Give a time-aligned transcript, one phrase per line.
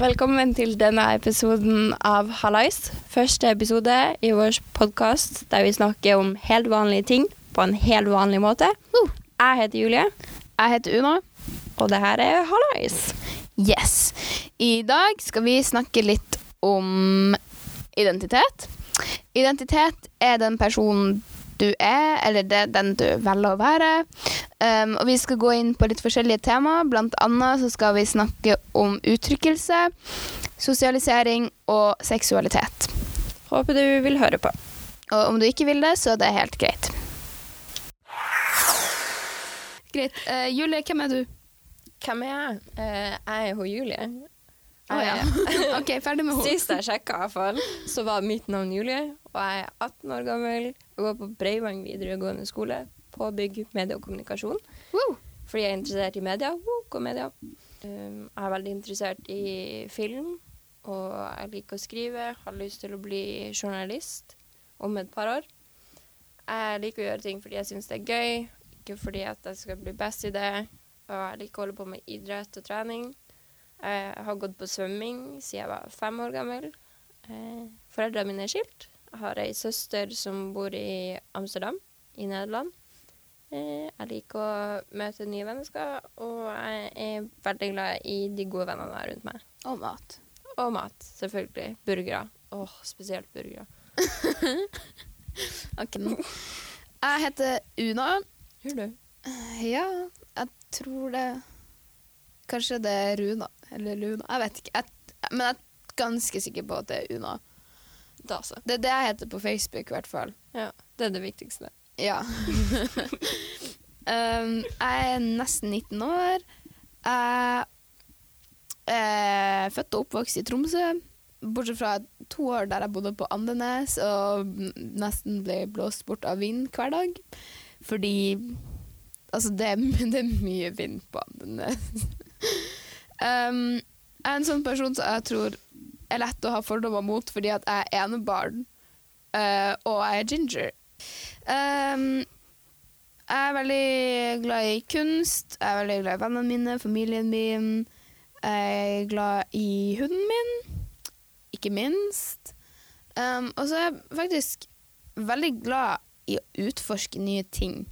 [0.00, 2.86] Velkommen til denne episoden av Hallais.
[3.12, 3.92] Første episode
[4.24, 8.70] i vår podkast der vi snakker om helt vanlige ting på en helt vanlig måte.
[8.96, 10.06] Jeg heter Julie,
[10.56, 11.12] Jeg heter Una.
[11.76, 13.12] og det her er Hallais.
[13.60, 14.14] Yes.
[14.58, 17.36] I dag skal vi snakke litt om
[17.92, 18.70] identitet.
[19.36, 21.22] Identitet er den personen
[21.60, 23.92] du er, eller det er den du velger å være.
[24.60, 26.84] Um, og vi skal gå inn på litt forskjellige temaer.
[26.92, 29.86] Blant annet så skal vi snakke om uttrykkelse,
[30.60, 32.90] sosialisering og seksualitet.
[33.48, 34.52] Håper du vil høre på.
[35.10, 36.90] Og om du ikke vil det, så er det helt greit.
[39.94, 40.20] Greit.
[40.28, 41.18] Uh, Julie, hvem er du?
[42.04, 42.60] Hvem er jeg?
[42.76, 44.12] Uh, jeg er hun Julie.
[44.90, 45.18] Å ja.
[45.80, 46.46] OK, ferdig med henne.
[46.46, 49.14] Sist jeg sjekka, i hvert fall, så var mitt navn Julie.
[49.32, 52.84] Og jeg er 18 år gammel og går på Breivang videregående skole
[53.20, 54.58] på bygg, medie og kommunikasjon.
[54.96, 55.16] Wow.
[55.50, 56.52] Fordi jeg er interessert i media.
[56.54, 57.30] Wow, media.
[57.84, 59.42] Um, jeg er veldig interessert i
[59.92, 60.36] film,
[60.88, 62.28] og jeg liker å skrive.
[62.44, 64.36] Har lyst til å bli journalist
[64.80, 65.48] om et par år.
[66.50, 68.44] Jeg liker å gjøre ting fordi jeg syns det er gøy,
[68.80, 70.52] ikke fordi at jeg skal bli best i det.
[71.10, 73.10] Og jeg liker å holde på med idrett og trening.
[73.80, 76.70] Jeg har gått på svømming siden jeg var fem år gammel.
[77.26, 78.88] Eh, foreldrene mine er skilt.
[79.10, 81.78] Jeg har ei søster som bor i Amsterdam,
[82.14, 82.70] i Nederland.
[83.50, 88.68] Eh, jeg liker å møte nye mennesker, og jeg er veldig glad i de gode
[88.70, 89.46] vennene jeg har rundt meg.
[89.66, 90.18] Og mat.
[90.56, 91.76] Og mat, selvfølgelig.
[91.88, 92.22] Burgere.
[92.54, 93.66] Åh, spesielt burgere.
[95.80, 95.94] Ok.
[97.00, 98.08] Jeg heter Una.
[98.64, 98.96] Gjør du?
[99.62, 99.84] Ja,
[100.36, 101.24] jeg tror det
[102.50, 104.24] Kanskje det er Runa eller Luna.
[104.26, 104.72] Jeg vet ikke.
[104.74, 107.36] Jeg, men jeg er ganske sikker på at det er Una.
[108.26, 108.58] Da så.
[108.66, 110.34] Det er det jeg heter på Facebook, i hvert fall.
[110.56, 111.70] Ja, det er det viktigste.
[112.00, 112.20] Ja.
[114.08, 116.44] um, jeg er nesten 19 år.
[117.04, 117.64] Jeg
[118.90, 120.84] er født og oppvokst i Tromsø.
[121.40, 121.94] Bortsett fra
[122.32, 126.92] to år der jeg bodde på Andenes og nesten ble blåst bort av vind hver
[126.92, 127.16] dag.
[127.84, 128.16] Fordi
[129.32, 129.76] Altså, det
[130.12, 132.06] det er mye vind på Andenes.
[133.22, 135.56] um, jeg er en sånn person som jeg tror
[136.10, 138.64] er lett å ha fordommer mot fordi at jeg er enebarn,
[139.36, 140.70] uh, og jeg er ginger.
[141.50, 142.22] Um,
[143.30, 147.70] jeg er veldig glad i kunst, jeg er veldig glad i vennene mine, familien min.
[148.42, 150.52] Jeg er glad i hunden min,
[151.52, 152.54] ikke minst.
[153.18, 154.64] Um, og så er jeg faktisk
[155.16, 157.84] veldig glad i å utforske nye ting.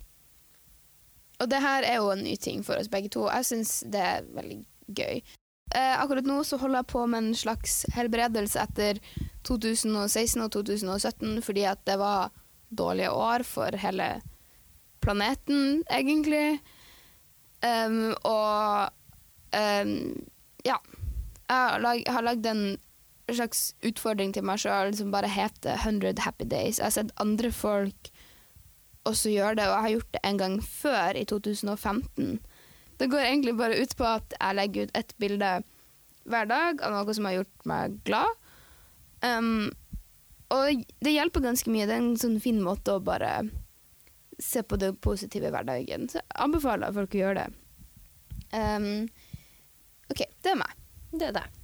[1.38, 3.26] Og det her er jo en ny ting for oss begge to.
[3.30, 4.58] Jeg syns det er veldig
[4.94, 5.22] gøy.
[5.74, 9.02] Uh, akkurat nå så holder jeg på med en slags helbredelse etter
[9.46, 12.30] 2016 og 2017 fordi at det var
[12.68, 14.08] dårlige år for hele
[15.00, 16.58] planeten, egentlig.
[17.62, 18.90] Um, og
[19.56, 19.94] um,
[20.66, 20.78] ja.
[21.48, 22.64] Jeg har, lag, har lagd en
[23.32, 26.78] slags utfordring til meg sjøl som bare heter 100 happy days.
[26.78, 28.10] Jeg har sett andre folk
[29.08, 32.38] også gjøre det, og jeg har gjort det en gang før, i 2015.
[33.00, 35.52] Det går egentlig bare ut på at jeg legger ut et bilde
[36.28, 38.32] hver dag av noe som har gjort meg glad.
[39.24, 39.70] Um,
[40.54, 41.86] og det hjelper ganske mye.
[41.88, 43.32] Det er en sånn fin måte å bare
[44.38, 46.08] se på det positive i hverdagen.
[46.08, 47.48] Så jeg anbefaler folk å gjøre det.
[48.54, 49.08] Um,
[50.08, 50.76] OK, det er meg.
[51.12, 51.54] Det er deg.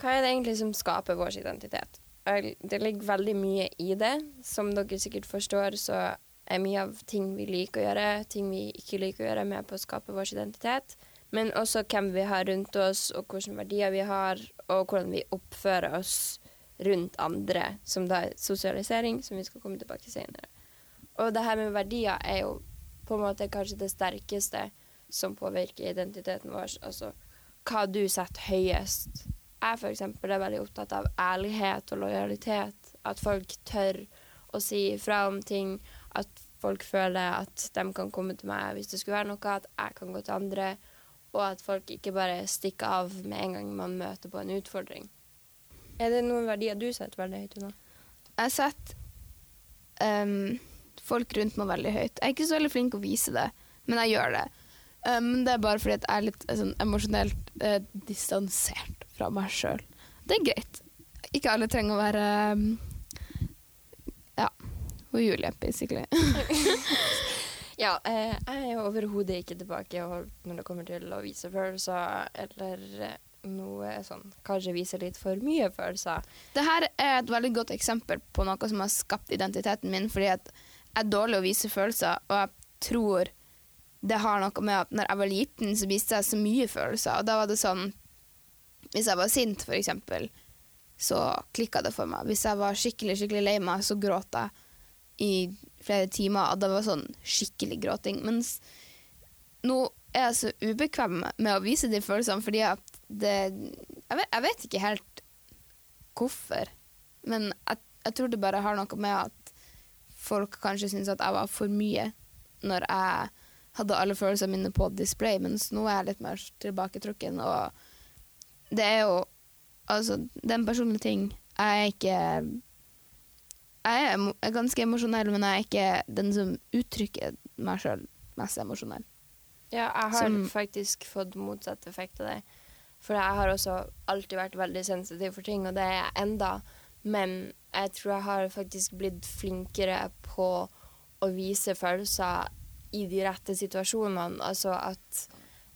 [0.00, 2.00] Hva er det egentlig som skaper vår identitet?
[2.24, 4.14] Det ligger veldig mye i det.
[4.44, 6.00] Som dere sikkert forstår, så
[6.44, 9.68] er mye av ting vi liker å gjøre, ting vi ikke liker å gjøre, med
[9.68, 10.96] på å skape vår identitet.
[11.34, 15.24] Men også hvem vi har rundt oss, og hvilke verdier vi har, og hvordan vi
[15.34, 16.40] oppfører oss
[16.86, 20.50] rundt andre, som da er sosialisering, som vi skal komme tilbake til senere.
[21.18, 22.58] Og det her med verdier er jo
[23.06, 24.68] på en måte kanskje det sterkeste
[25.10, 26.78] som påvirker identiteten vår.
[26.82, 27.12] Altså
[27.68, 29.26] hva du setter høyest.
[29.64, 32.94] Jeg for eksempel er veldig opptatt av ærlighet og lojalitet.
[33.06, 34.02] At folk tør
[34.54, 35.78] å si ifra om ting.
[36.18, 36.28] At
[36.60, 39.54] folk føler at de kan komme til meg hvis det skulle være noe.
[39.54, 40.74] At jeg kan gå til andre.
[41.34, 45.08] Og at folk ikke bare stikker av med en gang man møter på en utfordring.
[45.98, 47.72] Er det noen verdier du setter veldig høyt unna?
[48.34, 48.96] Jeg setter
[50.02, 50.54] um,
[51.04, 52.18] folk rundt meg veldig høyt.
[52.18, 53.48] Jeg er ikke så veldig flink å vise det,
[53.86, 54.44] men jeg gjør det.
[55.04, 57.78] Um, det er bare fordi jeg er litt eh, sånn, emosjonelt eh,
[58.08, 59.82] distansert fra meg sjøl.
[60.24, 60.82] Det er greit.
[61.34, 62.66] Ikke alle trenger å være um,
[64.38, 64.48] Ja.
[65.14, 66.06] Og Julie, basically.
[67.80, 72.84] Ja, eh, jeg er overhodet ikke tilbakeholdt når det kommer til å vise følelser, eller
[73.08, 73.16] eh,
[73.50, 76.24] noe sånn Kanskje vise litt for mye følelser.
[76.54, 80.52] Dette er et veldig godt eksempel på noe som har skapt identiteten min, fordi at
[80.54, 83.32] jeg er dårlig å vise følelser, og jeg tror
[84.04, 87.18] det har noe med at når jeg var liten, så viste jeg så mye følelser.
[87.18, 87.86] Og da var det sånn
[88.92, 90.28] Hvis jeg var sint, for eksempel,
[91.00, 91.18] så
[91.56, 92.28] klikka det for meg.
[92.28, 94.52] Hvis jeg var skikkelig, skikkelig lei meg, så gråt jeg
[95.24, 95.32] i
[95.84, 96.52] flere timer.
[96.52, 98.22] Og det var sånn skikkelig gråting.
[98.26, 98.58] Mens
[99.64, 99.78] nå
[100.14, 103.36] er jeg så ubekvem med å vise de følelsene fordi at det
[104.04, 105.22] Jeg vet, jeg vet ikke helt
[106.14, 106.68] hvorfor,
[107.26, 109.54] men jeg, jeg tror det bare har noe med at
[110.24, 112.10] folk kanskje syns at jeg var for mye
[112.64, 113.32] når jeg
[113.78, 118.90] hadde alle følelsene mine på display, mens nå er jeg litt mer tilbaketrukken, og det
[118.96, 119.22] er jo
[119.84, 121.24] Altså, det er en personlig ting.
[121.58, 122.20] Jeg er ikke
[123.84, 127.34] Jeg er, ganske emosjonell, men jeg er ikke den som uttrykker
[127.64, 128.06] meg sjøl
[128.40, 129.04] mest emosjonell.
[129.70, 132.42] Ja, jeg har Som- faktisk fått motsatt effekt av det.
[133.00, 136.62] For jeg har også alltid vært veldig sensitiv for ting, og det er jeg enda.
[137.04, 140.68] Men jeg tror jeg har faktisk blitt flinkere på
[141.20, 142.48] å vise følelser
[142.92, 144.40] i de rette situasjonene.
[144.40, 145.28] Altså at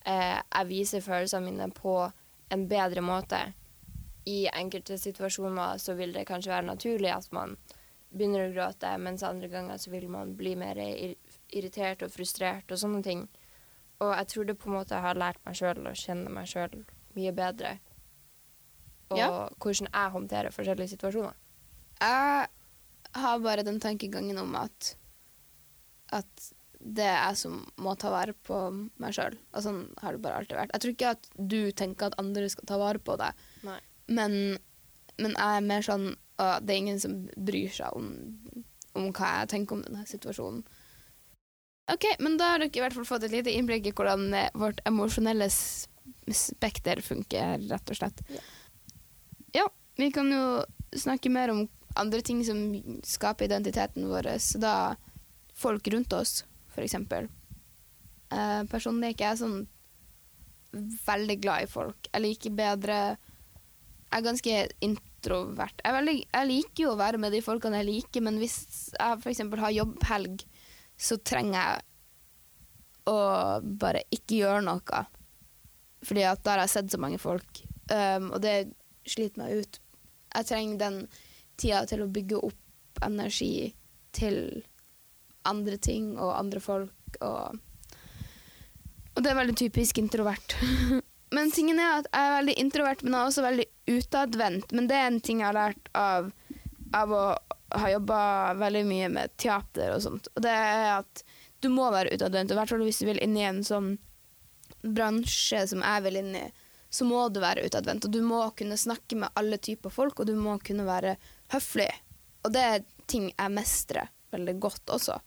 [0.07, 2.11] eh, jeg viser følelsene mine på
[2.51, 3.53] en bedre måte.
[4.27, 7.57] I enkelte situasjoner så vil det kanskje være naturlig at man
[8.11, 12.81] begynner å gråte, mens andre ganger så vil man bli mer irritert og frustrert og
[12.81, 13.27] sånne ting.
[14.01, 16.85] Og jeg tror det på en måte har lært meg sjøl å kjenne meg sjøl
[17.19, 17.79] mye bedre.
[19.11, 19.49] Og Ja.
[19.59, 21.35] hvordan jeg håndterer forskjellige situasjoner.
[22.01, 22.49] Jeg
[23.15, 24.95] har bare den tankegangen om at
[26.13, 29.35] at det er jeg som må ta vare på meg sjøl.
[29.53, 30.71] Og sånn har det bare alltid vært.
[30.73, 33.35] Jeg tror ikke at du tenker at andre skal ta vare på deg,
[34.09, 34.59] men,
[35.19, 38.13] men jeg er mer sånn at det er ingen som bryr seg om,
[38.99, 40.63] om hva jeg tenker om denne situasjonen.
[41.93, 44.51] OK, men da har dere i hvert fall fått et lite innblikk i hvordan eh,
[44.61, 48.21] vårt emosjonelle spekter funker, rett og slett.
[48.29, 48.45] Ja.
[49.57, 49.65] Ja,
[49.97, 50.43] vi kan jo
[50.93, 51.65] snakke mer om
[51.99, 52.61] andre ting som
[53.05, 54.29] skaper identiteten vår.
[54.39, 54.75] Så da
[55.57, 57.29] folk rundt oss, for eksempel.
[58.31, 59.59] Eh, personlig er ikke jeg sånn
[61.07, 62.11] veldig glad i folk.
[62.13, 62.99] Jeg liker bedre
[64.09, 64.53] Jeg er ganske
[65.19, 65.83] introvert.
[65.83, 68.59] Jeg, veldig, jeg liker jo å være med de folkene jeg liker, men hvis
[68.95, 70.45] jeg eksempel har jobbhelg,
[70.99, 71.85] så trenger jeg
[73.09, 73.19] å
[73.63, 75.05] bare ikke gjøre noe.
[76.07, 78.71] Fordi at da har jeg sett så mange folk, um, og det
[79.09, 79.81] sliter meg ut.
[80.35, 80.99] Jeg trenger den
[81.59, 83.73] tida til å bygge opp energi
[84.15, 84.63] til
[85.49, 87.19] andre ting og andre folk.
[87.25, 87.59] Og,
[89.15, 90.59] og det er veldig typisk introvert.
[91.35, 93.67] men tingen er at jeg er veldig introvert, men jeg er også veldig
[93.99, 94.73] utadvendt.
[94.77, 96.31] Men det er en ting jeg har lært av,
[96.97, 97.25] av å
[97.79, 98.21] ha jobba
[98.57, 100.31] veldig mye med teater og sånt.
[100.35, 101.25] Og det er at
[101.61, 103.97] du må være utadvendt, i hvert fall hvis du vil inn i en sånn
[104.83, 106.47] bransje som jeg vil inn i,
[106.89, 108.07] så må du være utadvendt.
[108.09, 111.19] Og du må kunne snakke med alle typer folk, og du må kunne være
[111.53, 111.91] høflig.
[112.47, 115.19] Og det er ting jeg mestrer veldig godt også.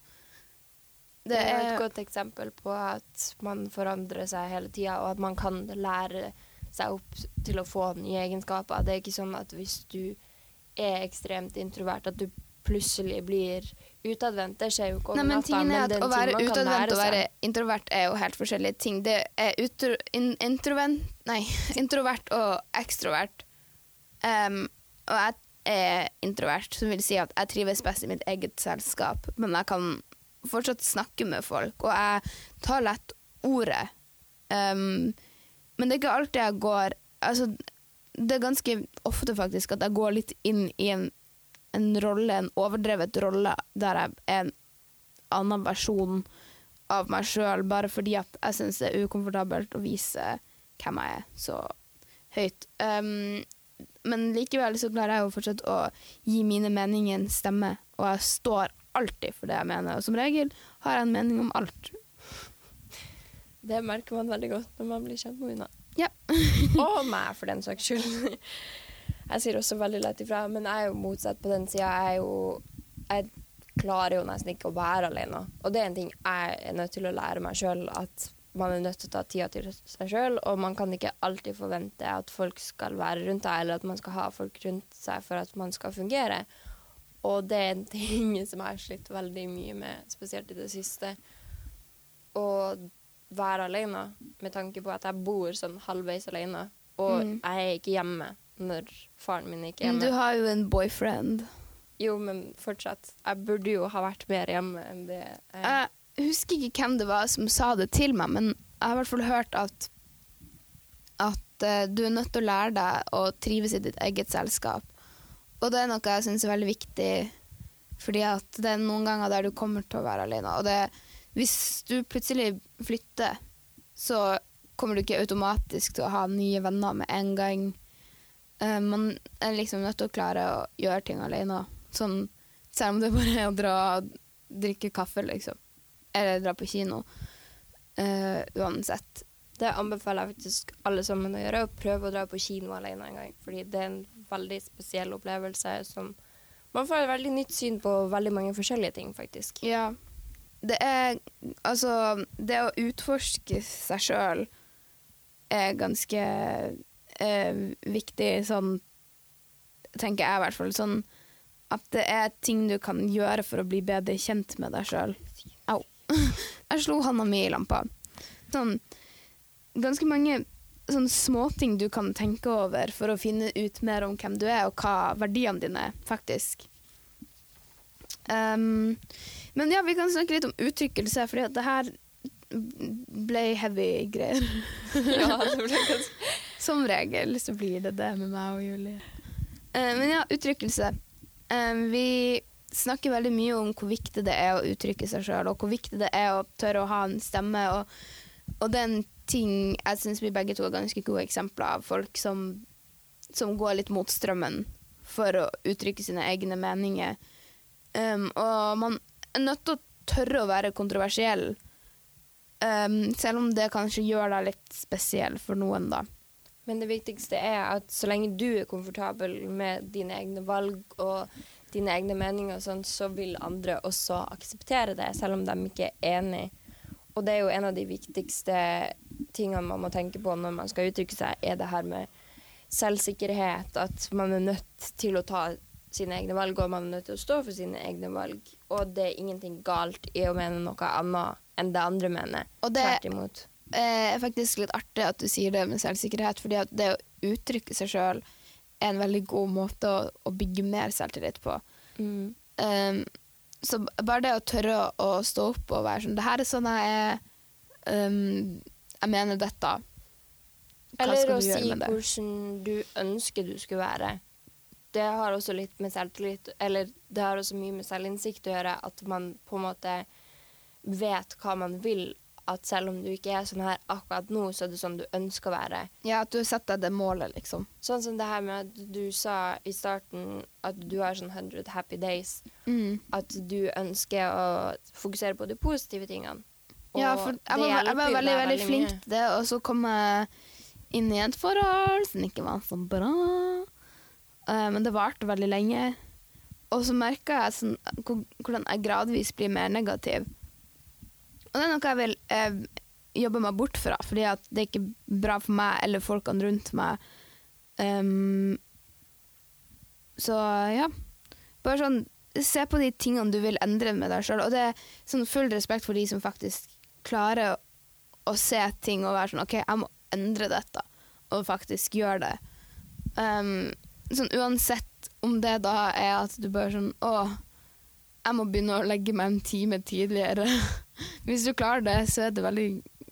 [1.28, 5.36] Det er et godt eksempel på at man forandrer seg hele tida, og at man
[5.38, 6.32] kan lære
[6.74, 8.82] seg opp til å få nye egenskaper.
[8.86, 10.16] Det er ikke sånn at hvis du
[10.80, 12.30] er ekstremt introvert, at du
[12.64, 13.66] plutselig blir
[14.04, 14.60] utadvendt.
[14.62, 15.48] Det skjer jo ikke over natta.
[15.48, 19.00] tingen er at å være utadvendt og være introvert er jo helt forskjellige ting.
[19.06, 21.42] Det er utro, in, introvent, nei,
[21.82, 23.46] introvert og ekstrovert.
[24.22, 24.64] Um,
[25.10, 25.38] og jeg
[25.72, 29.70] er introvert, som vil si at jeg trives best i mitt eget selskap, men jeg
[29.70, 29.92] kan
[30.50, 32.34] fortsatt snakke med folk, og jeg
[32.66, 33.14] tar lett
[33.46, 33.90] ordet.
[34.50, 35.12] Um,
[35.78, 37.46] men det er ikke alltid jeg går Altså,
[38.18, 38.74] det er ganske
[39.06, 41.04] ofte faktisk at jeg går litt inn i en,
[41.78, 44.50] en rolle, en overdrevet rolle, der jeg er en
[45.38, 46.24] annen versjon
[46.92, 50.26] av meg sjøl, bare fordi at jeg syns det er ukomfortabelt å vise
[50.82, 51.60] hvem jeg er, så
[52.34, 52.68] høyt.
[52.82, 53.46] Um,
[54.10, 55.78] men likevel så klarer jeg jo fortsatt å
[56.26, 60.18] gi mine meninger en stemme, og jeg står alltid for det jeg mener, og som
[60.18, 60.54] regel
[60.86, 61.92] har jeg en mening om alt.
[63.62, 65.70] Det merker man veldig godt når man blir kjent med henne.
[66.00, 66.10] Ja.
[66.86, 68.42] og meg, for den saks skyld.
[69.32, 71.92] Jeg sier også veldig lett ifra, men jeg er jo motsatt på den sida.
[72.08, 72.62] Jeg jo
[73.12, 73.30] Jeg
[73.80, 75.46] klarer jo nesten ikke å være alene.
[75.64, 78.74] Og det er en ting jeg er nødt til å lære meg sjøl, at man
[78.76, 82.08] er nødt til å ta tida til seg sjøl, og man kan ikke alltid forvente
[82.08, 85.40] at folk skal være rundt deg, eller at man skal ha folk rundt seg for
[85.40, 86.42] at man skal fungere.
[87.28, 90.70] Og det er en ting som jeg har slitt veldig mye med, spesielt i det
[90.74, 91.16] siste.
[92.38, 92.46] Å
[93.32, 94.06] være alene,
[94.44, 97.38] med tanke på at jeg bor sånn halvveis alene, og Mm.
[97.44, 98.26] jeg er ikke hjemme
[98.62, 101.46] når faren min ikke er Men du har jo en boyfriend.
[102.02, 103.14] Jo, men fortsatt.
[103.26, 107.08] Jeg burde jo ha vært mer hjemme enn det jeg Jeg husker ikke hvem det
[107.08, 109.90] var som sa det til meg, men jeg har i hvert fall hørt at
[111.22, 114.84] at uh, du er nødt til å lære deg å trives i ditt eget selskap.
[115.62, 117.14] Og det er noe jeg syns er veldig viktig,
[118.02, 120.58] fordi at det er noen ganger der du kommer til å være alene.
[120.58, 120.80] Og det
[121.34, 123.38] hvis du plutselig flytter,
[123.94, 124.38] så
[124.76, 127.66] kommer du ikke automatisk til å ha nye venner med en gang.
[128.60, 131.64] Eh, man er liksom nødt til å klare å gjøre ting alene.
[131.96, 132.26] Sånn,
[132.72, 134.12] selv om det bare er å dra og
[134.52, 135.60] drikke kaffe, liksom.
[136.12, 137.06] Eller dra på kino.
[137.96, 139.22] Uh, uansett.
[139.60, 141.64] Det anbefaler jeg faktisk alle sammen å gjøre.
[141.64, 143.34] Å prøve å dra på kino alene en gang.
[143.46, 146.14] Fordi det er en veldig spesiell opplevelse som
[146.72, 149.58] Man får et veldig nytt syn på veldig mange forskjellige ting, faktisk.
[149.68, 149.90] Ja.
[150.64, 151.18] Det er
[151.68, 154.46] Altså, det å utforske seg sjøl
[155.52, 156.22] er ganske
[157.20, 158.78] eh, viktig, sånn
[160.00, 160.72] tenker jeg i hvert fall.
[160.72, 161.02] Sånn
[161.72, 165.16] at det er ting du kan gjøre for å bli bedre kjent med deg sjøl.
[165.72, 165.82] Au.
[166.72, 167.84] Jeg slo handa mi i lampa.
[168.52, 168.78] Sånn
[169.80, 170.42] ganske mange
[170.94, 174.68] sånn småting du kan tenke over for å finne ut mer om hvem du er,
[174.70, 176.68] og hva verdiene dine er, faktisk.
[178.30, 178.98] Um,
[179.54, 181.92] men ja, vi kan snakke litt om uttrykkelse, for det her
[182.52, 184.44] ble heavy greier.
[184.94, 186.38] ja, det ble ganske...
[186.62, 189.00] Som regel så blir det det med meg og Julie.
[189.74, 190.92] Uh, men ja, uttrykkelse.
[191.50, 195.60] Um, vi snakker veldig mye om hvor viktig det er å uttrykke seg sjøl, og
[195.60, 197.64] hvor viktig det er å tørre å ha en stemme.
[197.80, 201.78] Og, og det er en ting jeg syns vi begge to er ganske gode eksempler
[201.78, 202.62] av folk som,
[203.30, 204.64] som går litt mot strømmen
[205.12, 207.18] for å uttrykke sine egne meninger.
[207.98, 208.98] Um, og man
[209.36, 211.52] er nødt til å tørre å være kontroversiell,
[212.64, 216.04] um, selv om det kanskje gjør deg litt spesiell for noen, da.
[216.70, 221.32] Men det viktigste er at så lenge du er komfortabel med dine egne valg og
[221.74, 225.90] dine egne meninger, og sånn, så vil andre også akseptere det, selv om de ikke
[225.90, 226.50] er enig.
[227.16, 228.56] Og det er jo en av de viktigste
[229.36, 232.22] tingene man må tenke på når man skal uttrykke seg, er det her med
[232.72, 233.76] selvsikkerhet.
[233.80, 235.50] At man er nødt til å ta
[235.92, 238.52] sine egne valg, og man er nødt til å stå for sine egne valg.
[238.72, 242.52] Og det er ingenting galt i å mene noe annet enn det andre mener.
[242.64, 243.46] Og det Tvert imot.
[243.76, 247.02] er faktisk litt artig at du sier det med selvsikkerhet, fordi at det å
[247.32, 248.22] uttrykke seg sjøl
[248.82, 251.60] er en veldig god måte å, å bygge mer selvtillit på.
[252.00, 252.32] Mm.
[252.62, 253.04] Um,
[253.62, 256.70] så bare det å tørre å, stå opp og være sånn Det her er sånn
[256.70, 257.20] jeg er.
[257.86, 258.62] Um,
[258.98, 259.76] jeg mener dette.
[260.92, 262.32] Hva Eller å si hvordan
[262.66, 264.16] du ønsker du skulle være.
[264.92, 268.76] Det har også litt med selvtillit Eller det har også mye med selvinnsikt å gjøre,
[268.84, 269.96] at man på en måte
[270.82, 272.12] vet hva man vil.
[272.50, 275.04] At selv om du ikke er sånn her akkurat nå, så er det sånn du
[275.14, 275.82] ønsker å være.
[276.08, 277.68] Ja, at du setter deg det målet, liksom.
[277.86, 281.70] Sånn som det her med at du sa i starten at du har sånn 100
[281.72, 282.40] happy days.
[282.66, 283.00] Mm.
[283.14, 284.48] At du ønsker å
[284.98, 286.42] fokusere på de positive tingene.
[286.98, 289.86] Ja, for jeg var, jeg var veldig, veldig veldig flink til det, og så kom
[289.88, 290.26] jeg
[290.98, 293.12] inn i et forhold som ikke var så bra.
[294.50, 295.92] Eh, men det varte veldig lenge.
[296.72, 297.74] Og så merka jeg sånn,
[298.06, 300.28] hvordan jeg gradvis blir mer negativ.
[301.52, 302.60] Og det er noe jeg vil eh,
[303.22, 304.86] jobbe meg bort fra, fordi det er ikke
[305.24, 307.10] bra for meg eller folkene rundt meg.
[307.82, 308.58] Um,
[310.20, 310.38] så
[310.76, 310.90] ja.
[311.66, 314.40] Bare sånn Se på de tingene du vil endre med deg sjøl.
[314.46, 316.70] Og det er sånn full respekt for de som faktisk
[317.04, 317.58] klarer å,
[318.32, 320.84] å se ting og være sånn OK, jeg må endre dette,
[321.36, 322.32] og faktisk gjøre det.
[323.20, 323.74] Um,
[324.16, 327.12] sånn uansett om det da er at du bare sånn Å,
[328.22, 330.48] jeg må begynne å legge meg en time tidligere.
[331.28, 332.68] Hvis du klarer det, så er det veldig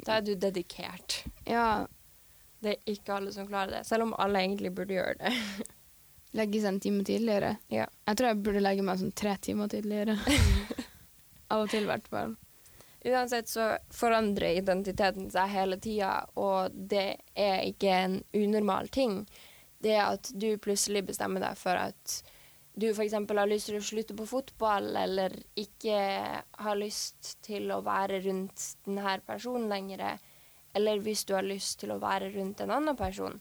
[0.06, 1.24] Da er du dedikert.
[1.48, 1.88] Ja,
[2.60, 5.34] Det er ikke alle som klarer det, selv om alle egentlig burde gjøre det.
[6.40, 7.56] legge seg en time tidligere.
[7.74, 7.88] Ja.
[8.06, 10.18] Jeg tror jeg burde legge meg sånn tre timer tidligere.
[11.54, 12.36] Av og til, i hvert fall.
[13.08, 19.22] Uansett så forandrer identiteten seg hele tida, og det er ikke en unormal ting.
[19.80, 22.20] Det at du plutselig bestemmer deg for at
[22.80, 23.14] du f.eks.
[23.14, 26.00] har lyst til å slutte på fotball, eller ikke
[26.64, 30.20] har lyst til å være rundt denne personen lenger,
[30.78, 33.40] eller hvis du har lyst til å være rundt en annen person,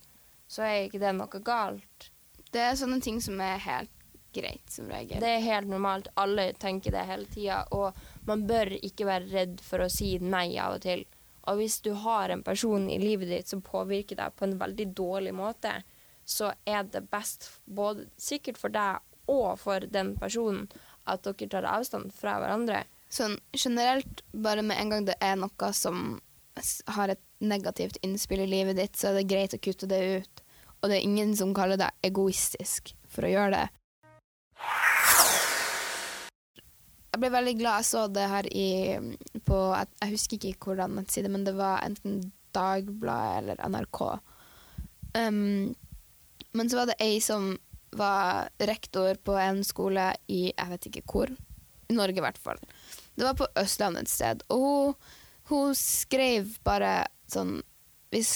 [0.49, 2.11] så er ikke det noe galt.
[2.51, 3.93] Det er sånne ting som er helt
[4.33, 5.21] greit, som regel.
[5.21, 6.09] Det er helt normalt.
[6.21, 7.63] Alle tenker det hele tida.
[7.77, 7.97] Og
[8.29, 11.05] man bør ikke være redd for å si nei av og til.
[11.49, 14.89] Og hvis du har en person i livet ditt som påvirker deg på en veldig
[14.97, 15.79] dårlig måte,
[16.29, 20.67] så er det best både sikkert for deg og for den personen
[21.09, 22.85] at dere tar avstand fra hverandre.
[23.09, 26.19] Sånn generelt, bare med en gang det er noe som
[26.97, 30.43] har et negativt innspill i livet ditt, så er det greit å kutte det ut.
[30.83, 33.67] Og det er ingen som kaller deg egoistisk for å gjøre det.
[37.09, 38.69] Jeg ble veldig glad jeg så det her i,
[39.43, 42.21] på Jeg jeg husker ikke hvordan nettside, men det var enten
[42.55, 43.99] Dagbladet eller NRK.
[45.19, 45.75] Um,
[46.57, 47.51] men så var det ei som
[47.91, 51.33] var rektor på en skole i jeg vet ikke hvor,
[51.89, 52.61] i Norge i hvert fall.
[53.17, 54.45] Det var på Østlandet et sted.
[54.53, 54.95] Og hun,
[55.49, 57.59] hun skrev bare sånn
[58.13, 58.33] Hvis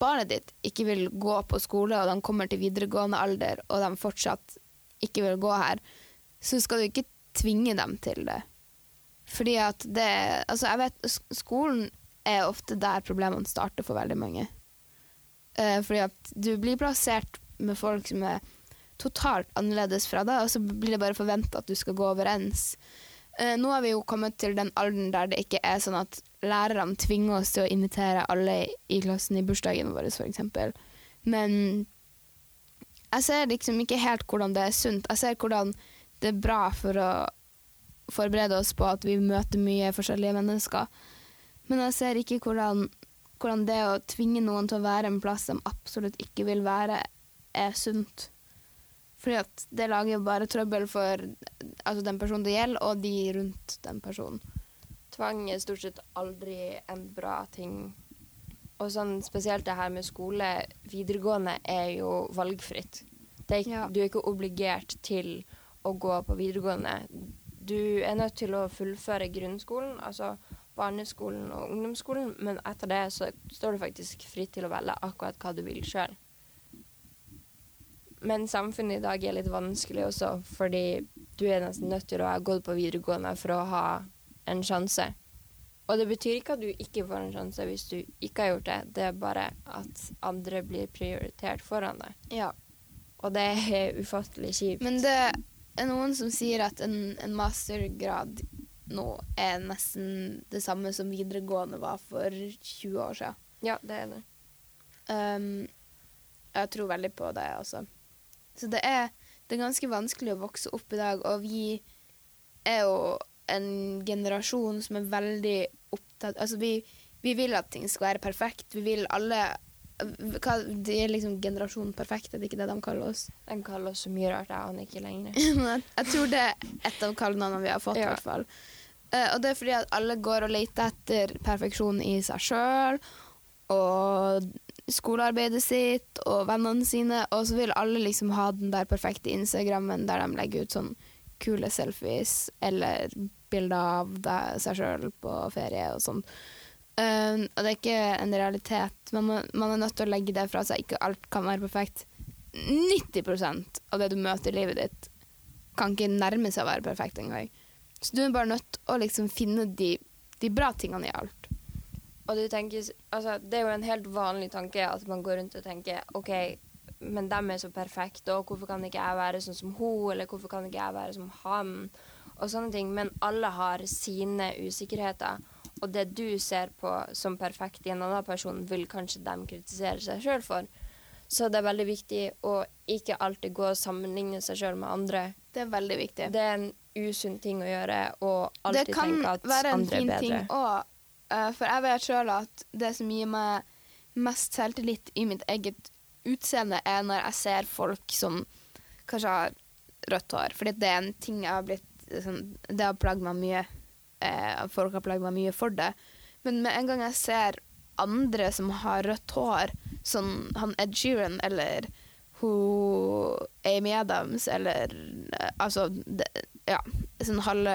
[0.00, 4.00] barnet ditt ikke vil gå på skole, og de kommer til videregående alder, og de
[4.00, 4.56] fortsatt
[5.04, 5.82] ikke vil gå her,
[6.40, 8.38] så skal du ikke tvinge dem til det.
[9.28, 11.90] Fordi at det Altså, jeg vet Skolen
[12.28, 14.46] er ofte der problemene starter for veldig mange.
[15.58, 18.40] Uh, fordi at du blir plassert med folk som er
[18.98, 22.72] totalt annerledes fra deg, og så blir det bare forventa at du skal gå overens.
[23.38, 26.18] Uh, nå har vi jo kommet til den alderen der det ikke er sånn at
[26.42, 30.42] lærerne tvinger oss til å invitere alle i klassen i bursdagen vår, f.eks.
[31.28, 31.54] Men
[33.08, 35.06] jeg ser liksom ikke helt hvordan det er sunt.
[35.08, 35.72] Jeg ser hvordan
[36.22, 37.10] det er bra for å
[38.12, 40.88] forberede oss på at vi møter mye forskjellige mennesker.
[41.68, 42.86] Men jeg ser ikke hvordan,
[43.40, 47.02] hvordan det å tvinge noen til å være en plass de absolutt ikke vil være,
[47.54, 48.28] er sunt.
[49.28, 51.20] Fordi at det lager jo bare trøbbel for
[51.84, 54.38] altså den personen det gjelder, og de rundt den personen.
[55.12, 57.90] Tvang er stort sett aldri en bra ting.
[58.80, 60.46] Og sånn spesielt det her med skole,
[60.88, 63.02] videregående, er jo valgfritt.
[63.44, 63.88] Det er, ikke- Ja.
[63.88, 65.44] Du er ikke obligert til
[65.84, 67.06] å gå på videregående.
[67.62, 70.38] Du er nødt til å fullføre grunnskolen, altså
[70.74, 75.36] barneskolen og ungdomsskolen, men etter det så står du faktisk fritt til å velge akkurat
[75.38, 76.16] hva du vil sjøl.
[78.20, 81.00] Men samfunnet i dag er litt vanskelig også, fordi
[81.38, 83.86] du er nesten nødt til å ha gått på videregående for å ha
[84.48, 85.10] en sjanse.
[85.88, 88.66] Og det betyr ikke at du ikke får en sjanse hvis du ikke har gjort
[88.66, 92.16] det, det er bare at andre blir prioritert foran deg.
[92.40, 92.50] Ja.
[93.24, 94.84] Og det er ufattelig kjipt.
[94.84, 98.42] Men det er noen som sier at en, en mastergrad
[98.88, 99.06] nå
[99.36, 103.40] er nesten det samme som videregående var for 20 år siden.
[103.64, 104.22] ja, det er det.
[105.08, 105.66] Um,
[106.54, 107.84] jeg tror veldig på det, altså.
[108.58, 109.08] Så det er,
[109.48, 111.80] det er ganske vanskelig å vokse opp i dag, og vi
[112.68, 112.96] er jo
[113.48, 113.68] en
[114.04, 115.58] generasjon som er veldig
[115.96, 116.72] opptatt Altså, vi,
[117.24, 118.66] vi vil at ting skal være perfekt.
[118.74, 119.38] Vi vil alle
[119.98, 123.24] hva, Det er liksom generasjon perfekt, er det ikke det de kaller oss?
[123.48, 125.32] De kaller oss så mye rart, jeg aner ikke lenger.
[125.38, 128.12] jeg, jeg tror det er et av kallenavnene vi har fått, i Ja.
[128.12, 128.44] hvert fall.
[129.08, 132.98] Uh, og det er fordi at alle går og leter etter perfeksjon i seg sjøl,
[133.72, 134.44] og
[134.92, 140.06] skolearbeidet sitt, og vennene sine, og så vil alle liksom ha den der perfekte Instagrammen
[140.08, 140.94] der de legger ut sånn
[141.42, 143.12] kule selfies, eller
[143.50, 146.24] bilder av deg, seg sjøl på ferie og sånn.
[146.98, 149.12] Eh, og det er ikke en realitet.
[149.14, 150.82] Man, må, man er nødt til å legge det fra seg.
[150.82, 152.06] Ikke alt kan være perfekt.
[152.58, 155.10] 90% av det du møter i livet ditt,
[155.78, 157.52] kan ikke nærme seg å være perfekt engang.
[158.00, 159.92] Så du er bare nødt til å liksom finne de,
[160.42, 161.37] de bra tingene i alt.
[162.28, 165.56] Og du tenker, altså, det er jo en helt vanlig tanke at man går rundt
[165.56, 166.32] og tenker OK,
[167.00, 170.28] men dem er så perfekte, og hvorfor kan ikke jeg være sånn som hun, eller
[170.28, 171.72] hvorfor kan ikke jeg være som han,
[172.38, 172.90] og sånne ting.
[172.94, 175.40] Men alle har sine usikkerheter,
[175.78, 180.02] og det du ser på som perfekt i en annen person, vil kanskje dem kritisere
[180.02, 180.68] seg sjøl for.
[181.28, 182.54] Så det er veldig viktig å
[182.88, 185.24] ikke alltid gå og sammenligne seg sjøl med andre.
[185.54, 186.28] Det er veldig viktig.
[186.34, 189.44] Det er en usunn ting å gjøre, og alltid tenke at andre er bedre.
[189.44, 190.94] Det kan være en fin ting òg,
[191.28, 193.66] for jeg vet sjøl at det som gir meg
[194.18, 195.90] mest selvtillit i mitt eget
[196.28, 198.42] utseende, er når jeg ser folk som
[199.08, 199.54] kanskje har
[200.12, 200.56] rødt hår.
[200.56, 201.86] Fordi det er en ting jeg har blitt
[202.24, 203.64] sånn, Det har plagd meg mye.
[204.24, 205.92] Eh, folk har plagd meg mye for det.
[206.46, 207.60] Men med en gang jeg ser
[207.98, 209.74] andre som har rødt hår,
[210.06, 211.88] som han Ed Sheeran eller
[212.40, 214.94] hun Amy Adams, eller
[215.32, 216.28] eh, altså det,
[216.68, 216.82] Ja,
[217.24, 217.74] sånn halve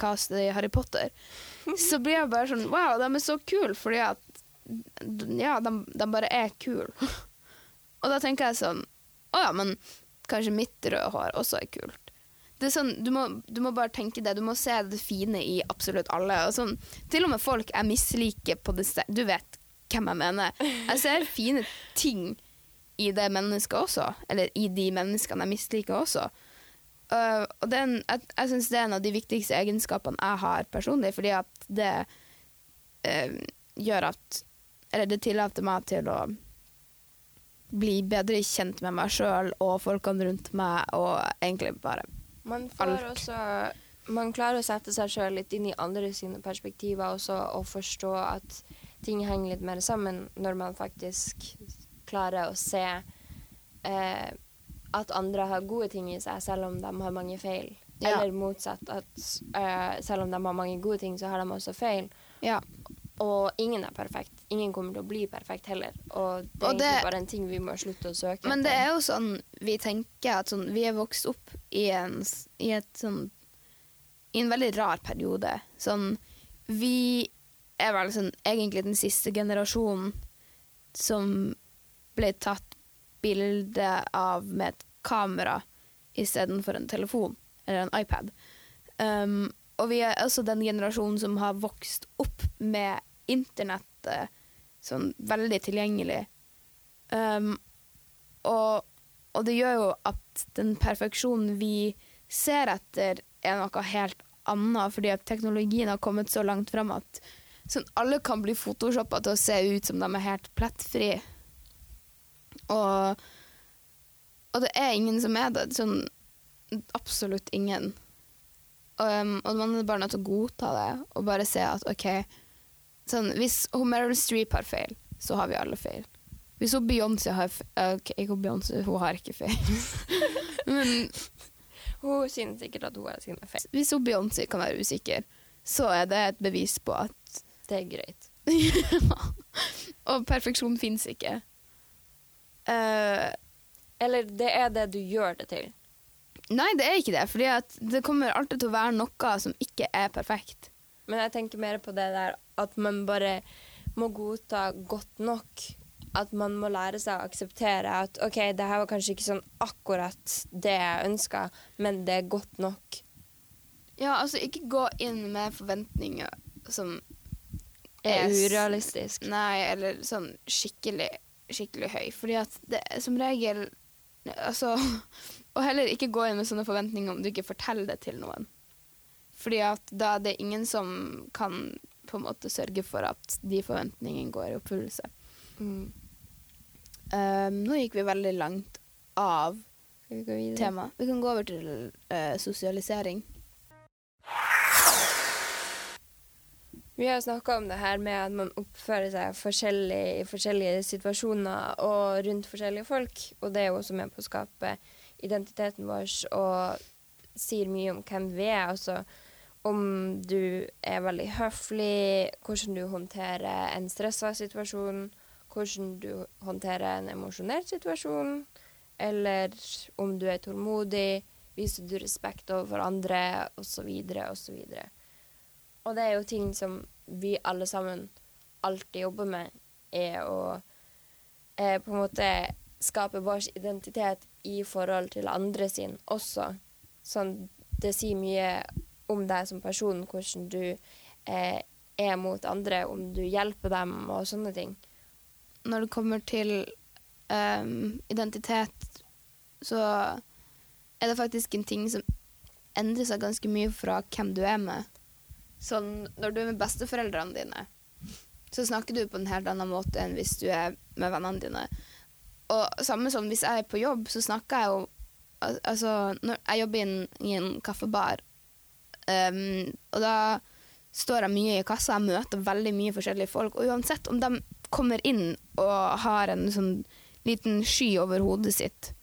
[0.00, 1.12] cast i Harry Potter,
[1.88, 4.20] så blir jeg bare sånn Wow, de er så kule, fordi at
[5.40, 6.90] Ja, de, de bare er kule.
[8.04, 8.84] Og da tenker jeg sånn
[9.34, 9.74] Å ja, men
[10.30, 12.12] kanskje mitt røde hår også er kult.
[12.56, 14.36] Det er sånn, du, må, du må bare tenke det.
[14.38, 16.38] Du må se det fine i absolutt alle.
[16.48, 16.76] Og sånn,
[17.12, 19.58] til og med folk jeg misliker på det stedet Du vet
[19.92, 20.62] hvem jeg mener.
[20.62, 21.64] Jeg ser fine
[21.98, 22.30] ting
[22.96, 24.06] i det mennesket også.
[24.32, 26.28] Eller i de menneskene jeg misliker også.
[27.12, 30.70] Uh, og er jeg, jeg syns det er en av de viktigste egenskapene jeg har
[30.72, 33.36] personlig, fordi at det uh,
[33.76, 34.42] gjør at
[34.94, 36.18] Eller det tillater meg til å
[37.74, 42.06] bli bedre kjent med meg sjøl og folkene rundt meg, og egentlig bare
[42.44, 43.08] Man får alt.
[43.10, 47.66] også Man klarer å sette seg sjøl litt inn i andre sine perspektiver også, og
[47.66, 48.60] forstå at
[49.04, 51.50] ting henger litt mer sammen når man faktisk
[52.08, 54.30] klarer å se eh,
[54.94, 57.72] at andre har gode ting i seg, selv om de har mange feil.
[58.02, 58.16] Ja.
[58.20, 59.06] Eller motsatt, at
[59.56, 62.08] uh, selv om de har mange gode ting, så har de også feil.
[62.44, 62.60] Ja.
[63.22, 64.32] Og ingen er perfekt.
[64.50, 65.94] Ingen kommer til å bli perfekt heller.
[66.10, 68.62] Og det er Og det- egentlig bare en ting vi må slutte å søke Men
[68.66, 72.20] det er jo sånn vi tenker at sånn, vi er vokst opp i, en,
[72.58, 73.30] i sånn
[74.34, 75.60] i en veldig rar periode.
[75.78, 76.16] Sånn
[76.66, 77.30] Vi
[77.78, 80.12] er vel sånn egentlig den siste generasjonen
[80.92, 81.54] som
[82.16, 82.73] ble tatt
[83.24, 85.58] bilde av med et kamera
[86.14, 88.30] istedenfor en telefon eller en iPad.
[89.00, 89.48] Um,
[89.80, 94.30] og vi er også den generasjonen som har vokst opp med internettet
[94.84, 96.24] sånn veldig tilgjengelig.
[97.10, 97.54] Um,
[98.44, 98.84] og,
[99.32, 101.94] og det gjør jo at den perfeksjonen vi
[102.30, 107.20] ser etter, er noe helt annet, fordi at teknologien har kommet så langt fram at
[107.70, 111.20] sånn, alle kan bli photoshoppa til å se ut som de er helt plettfrie.
[112.72, 113.24] Og,
[114.54, 115.68] og det er ingen som er det.
[115.76, 116.02] Sånn
[116.96, 117.92] absolutt ingen.
[118.98, 122.04] Um, og man er bare nødt til å godta det og bare se at OK
[123.10, 126.04] sånn, Hvis Meryl Streep har feil, så har vi alle feil.
[126.62, 129.56] Hvis hun Beyoncé har feil OK, ikke Beyoncé, hun har ikke feil.
[130.70, 131.10] Men
[132.04, 133.66] Hun synes sikkert at hun har sine feil.
[133.74, 135.26] hvis hun Beyoncé kan være usikker,
[135.64, 138.30] så er det et bevis på at Det er greit.
[140.12, 141.40] Og perfeksjon fins ikke.
[142.70, 143.30] Eh,
[144.04, 145.72] Eller det er det du gjør det til.
[146.50, 149.86] nei, det er ikke det, fordi det kommer alltid til å være noe som ikke
[149.92, 150.70] er perfekt.
[151.06, 153.42] Men jeg tenker mer på det der at man bare
[153.96, 155.64] må godta godt nok.
[156.14, 159.42] At man må lære seg å akseptere at OK, det her var kanskje ikke sånn
[159.64, 161.48] akkurat det jeg ønska,
[161.82, 163.00] men det er godt nok.
[163.98, 166.30] Ja, altså ikke gå inn med forventninger
[166.70, 167.00] som
[168.04, 169.24] Er urealistisk.
[169.26, 171.08] Nei, eller sånn skikkelig,
[171.50, 172.06] skikkelig høy.
[172.14, 173.66] Fordi at det som regel
[174.24, 174.70] Altså
[175.54, 178.48] Og heller ikke gå inn med sånne forventninger om du ikke forteller det til noen.
[179.36, 180.88] Fordi at da er det ingen som
[181.36, 181.74] kan
[182.08, 185.10] på en måte sørge for at de forventningene går i oppfyllelse.
[185.58, 185.92] Mm.
[187.12, 188.80] Um, nå gikk vi veldig langt
[189.20, 189.60] av
[190.08, 190.96] vi temaet.
[190.98, 193.22] Vi kan gå over til uh, sosialisering.
[196.96, 201.80] Vi har snakka om det her med at man oppfører seg forskjellig i forskjellige situasjoner
[201.82, 203.22] og rundt forskjellige folk.
[203.40, 204.76] Og det er jo også med på å skape
[205.26, 206.06] identiteten vår
[206.38, 206.84] og
[207.34, 208.70] sier mye om hvem vi er.
[208.70, 209.00] Altså
[209.66, 209.82] om
[210.22, 215.08] du er veldig høflig, hvordan du håndterer en stressa situasjon,
[215.50, 216.10] hvordan du
[216.44, 218.42] håndterer en emosjonell situasjon,
[219.02, 219.54] eller
[219.98, 221.24] om du er tålmodig,
[221.56, 223.88] viser du respekt overfor andre, osv.,
[224.28, 224.60] osv.
[225.84, 228.08] Og det er jo ting som vi alle sammen
[228.64, 229.50] alltid jobber med,
[229.92, 230.38] er å
[231.56, 232.28] eh, på en måte
[232.84, 236.54] skape vår identitet i forhold til andre sin også.
[237.04, 237.34] Sånn,
[237.80, 238.48] det sier mye
[239.12, 241.60] om deg som person, hvordan du eh,
[242.00, 244.74] er mot andre, om du hjelper dem og sånne ting.
[245.64, 246.56] Når det kommer til
[247.32, 249.04] um, identitet,
[249.64, 249.80] så
[251.00, 252.04] er det faktisk en ting som
[252.76, 254.93] endrer seg ganske mye fra hvem du er med.
[255.62, 257.66] Sånn, når du er med besteforeldrene dine,
[258.54, 261.64] så snakker du på en helt annen måte enn hvis du er med vennene dine.
[262.54, 264.82] Og samme som hvis jeg er på jobb, så snakker jeg jo
[265.44, 268.22] Altså, når jeg jobber i en, i en kaffebar,
[269.04, 270.14] um, og da
[270.94, 274.38] står jeg mye i kassa, jeg møter veldig mye forskjellige folk, og uansett om de
[274.72, 276.70] kommer inn og har en sånn
[277.28, 278.94] liten sky over hodet sitt,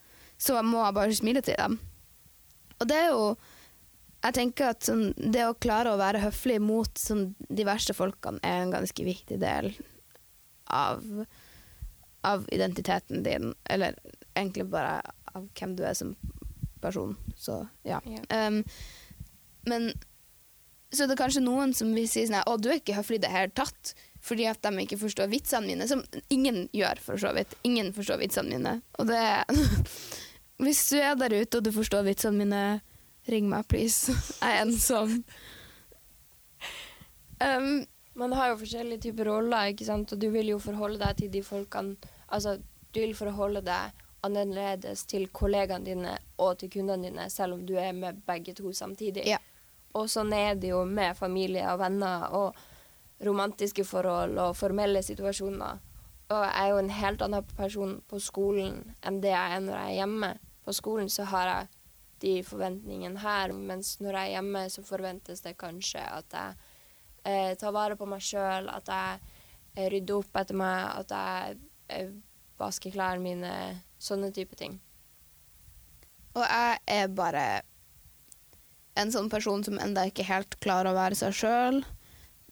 [0.42, 1.78] så må jeg bare smile til dem.
[2.80, 3.28] Og det er jo
[4.22, 8.42] Jeg tenker at sånn, det å klare å være høflig mot sånn, de verste folkene
[8.46, 9.72] er en ganske viktig del
[10.70, 11.02] av,
[12.28, 13.98] av identiteten din, eller
[14.36, 15.00] egentlig bare
[15.34, 16.14] av hvem du er som
[16.82, 17.18] person.
[17.38, 18.02] Så ja.
[18.06, 18.48] Ja.
[18.48, 18.64] Um,
[19.70, 19.92] men
[20.92, 23.24] så det er kanskje noen som vil si sånn Å, du er ikke høflig i
[23.24, 23.94] det hele tatt.
[24.22, 25.88] Fordi at de ikke forstår vitsene mine.
[25.88, 26.04] Som
[26.34, 27.56] ingen gjør, for så vidt.
[27.66, 28.74] Ingen forstår vitsene mine.
[29.00, 29.22] Og det
[30.62, 32.64] Hvis du er der ute og du forstår vitsene mine,
[33.32, 34.14] ring meg, please.
[34.42, 35.24] Jeg er ensom.
[37.42, 40.12] Um, Man har jo forskjellige typer roller, ikke sant?
[40.12, 41.96] og du vil jo forholde deg til de folkene
[42.32, 42.58] Altså,
[42.92, 43.92] du vil forholde deg
[44.24, 48.72] annerledes til kollegaene dine og til kundene dine, selv om du er med begge to
[48.72, 49.26] samtidig.
[49.28, 49.40] Ja.
[49.94, 52.60] Og sånn er det jo med familie og venner og
[53.26, 55.82] romantiske forhold og formelle situasjoner.
[56.32, 59.76] Og jeg er jo en helt annen person på skolen enn det jeg er når
[59.76, 60.32] jeg er hjemme.
[60.64, 61.68] På skolen så har jeg
[62.22, 66.60] de forventningene her, mens når jeg er hjemme, så forventes det kanskje at jeg
[67.26, 69.20] eh, tar vare på meg sjøl, at jeg
[69.76, 71.58] eh, rydder opp etter meg, at jeg
[71.98, 72.14] eh,
[72.62, 73.54] vasker klærne mine,
[74.02, 74.80] sånne type ting.
[76.34, 77.46] og jeg er bare
[79.00, 81.82] en sånn person som enda ikke helt klarer å være seg sjøl.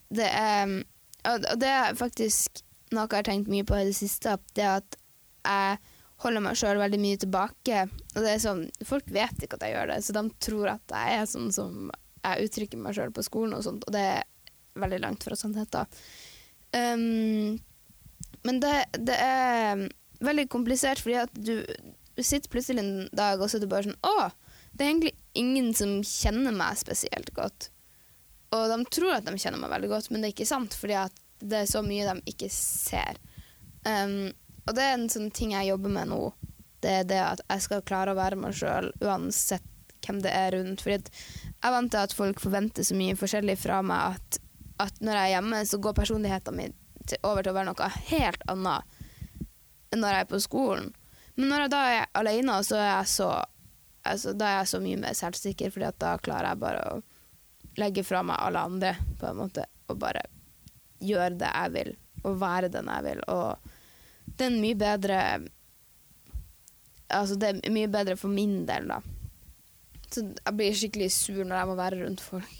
[0.09, 0.83] Det er
[1.27, 2.61] Og og det er faktisk
[2.95, 4.95] noe jeg har tenkt mye på i det siste, det at
[5.43, 5.79] jeg
[6.23, 7.85] holder meg sjøl veldig mye tilbake.
[8.15, 10.95] Og det er sånn, Folk vet ikke at jeg gjør det, så de tror at
[10.95, 14.25] jeg er sånn som jeg uttrykker meg sjøl på skolen, og sånt, og det er
[14.79, 15.99] veldig langt fra sannheten.
[16.75, 17.55] Um,
[18.43, 19.87] men det, det er
[20.23, 21.63] veldig komplisert, fordi at du,
[22.19, 24.27] sitter plutselig en dag og så er du bare sånn Å,
[24.75, 27.69] det er egentlig ingen som kjenner meg spesielt godt.
[28.51, 30.97] Og de tror at de kjenner meg veldig godt, men det er ikke sant, fordi
[30.99, 33.19] at det er så mye de ikke ser.
[33.87, 34.33] Um,
[34.69, 36.21] og det er en sånn ting jeg jobber med nå.
[36.79, 39.65] Det er det at jeg skal klare å være meg sjøl uansett
[40.05, 40.83] hvem det er rundt.
[40.85, 44.39] Fordi jeg vant til at folk forventer så mye forskjellig fra meg at,
[44.85, 46.75] at når jeg er hjemme, så går personligheten min
[47.09, 48.97] til, over til å være noe helt annet
[49.89, 50.91] enn når jeg er på skolen.
[51.39, 53.29] Men når jeg da er alene, så er jeg så,
[54.05, 56.99] altså, da er jeg så mye mer selvsikker, fordi da klarer jeg bare å
[57.79, 60.21] legge fra meg alle andre, på en måte, og bare
[61.01, 63.23] gjøre det jeg vil, og være den jeg vil.
[63.33, 63.78] Og
[64.39, 65.21] det er en mye bedre
[67.09, 68.99] Altså, det er mye bedre for min del, da.
[70.13, 72.51] Så jeg blir skikkelig sur når jeg må være rundt folk.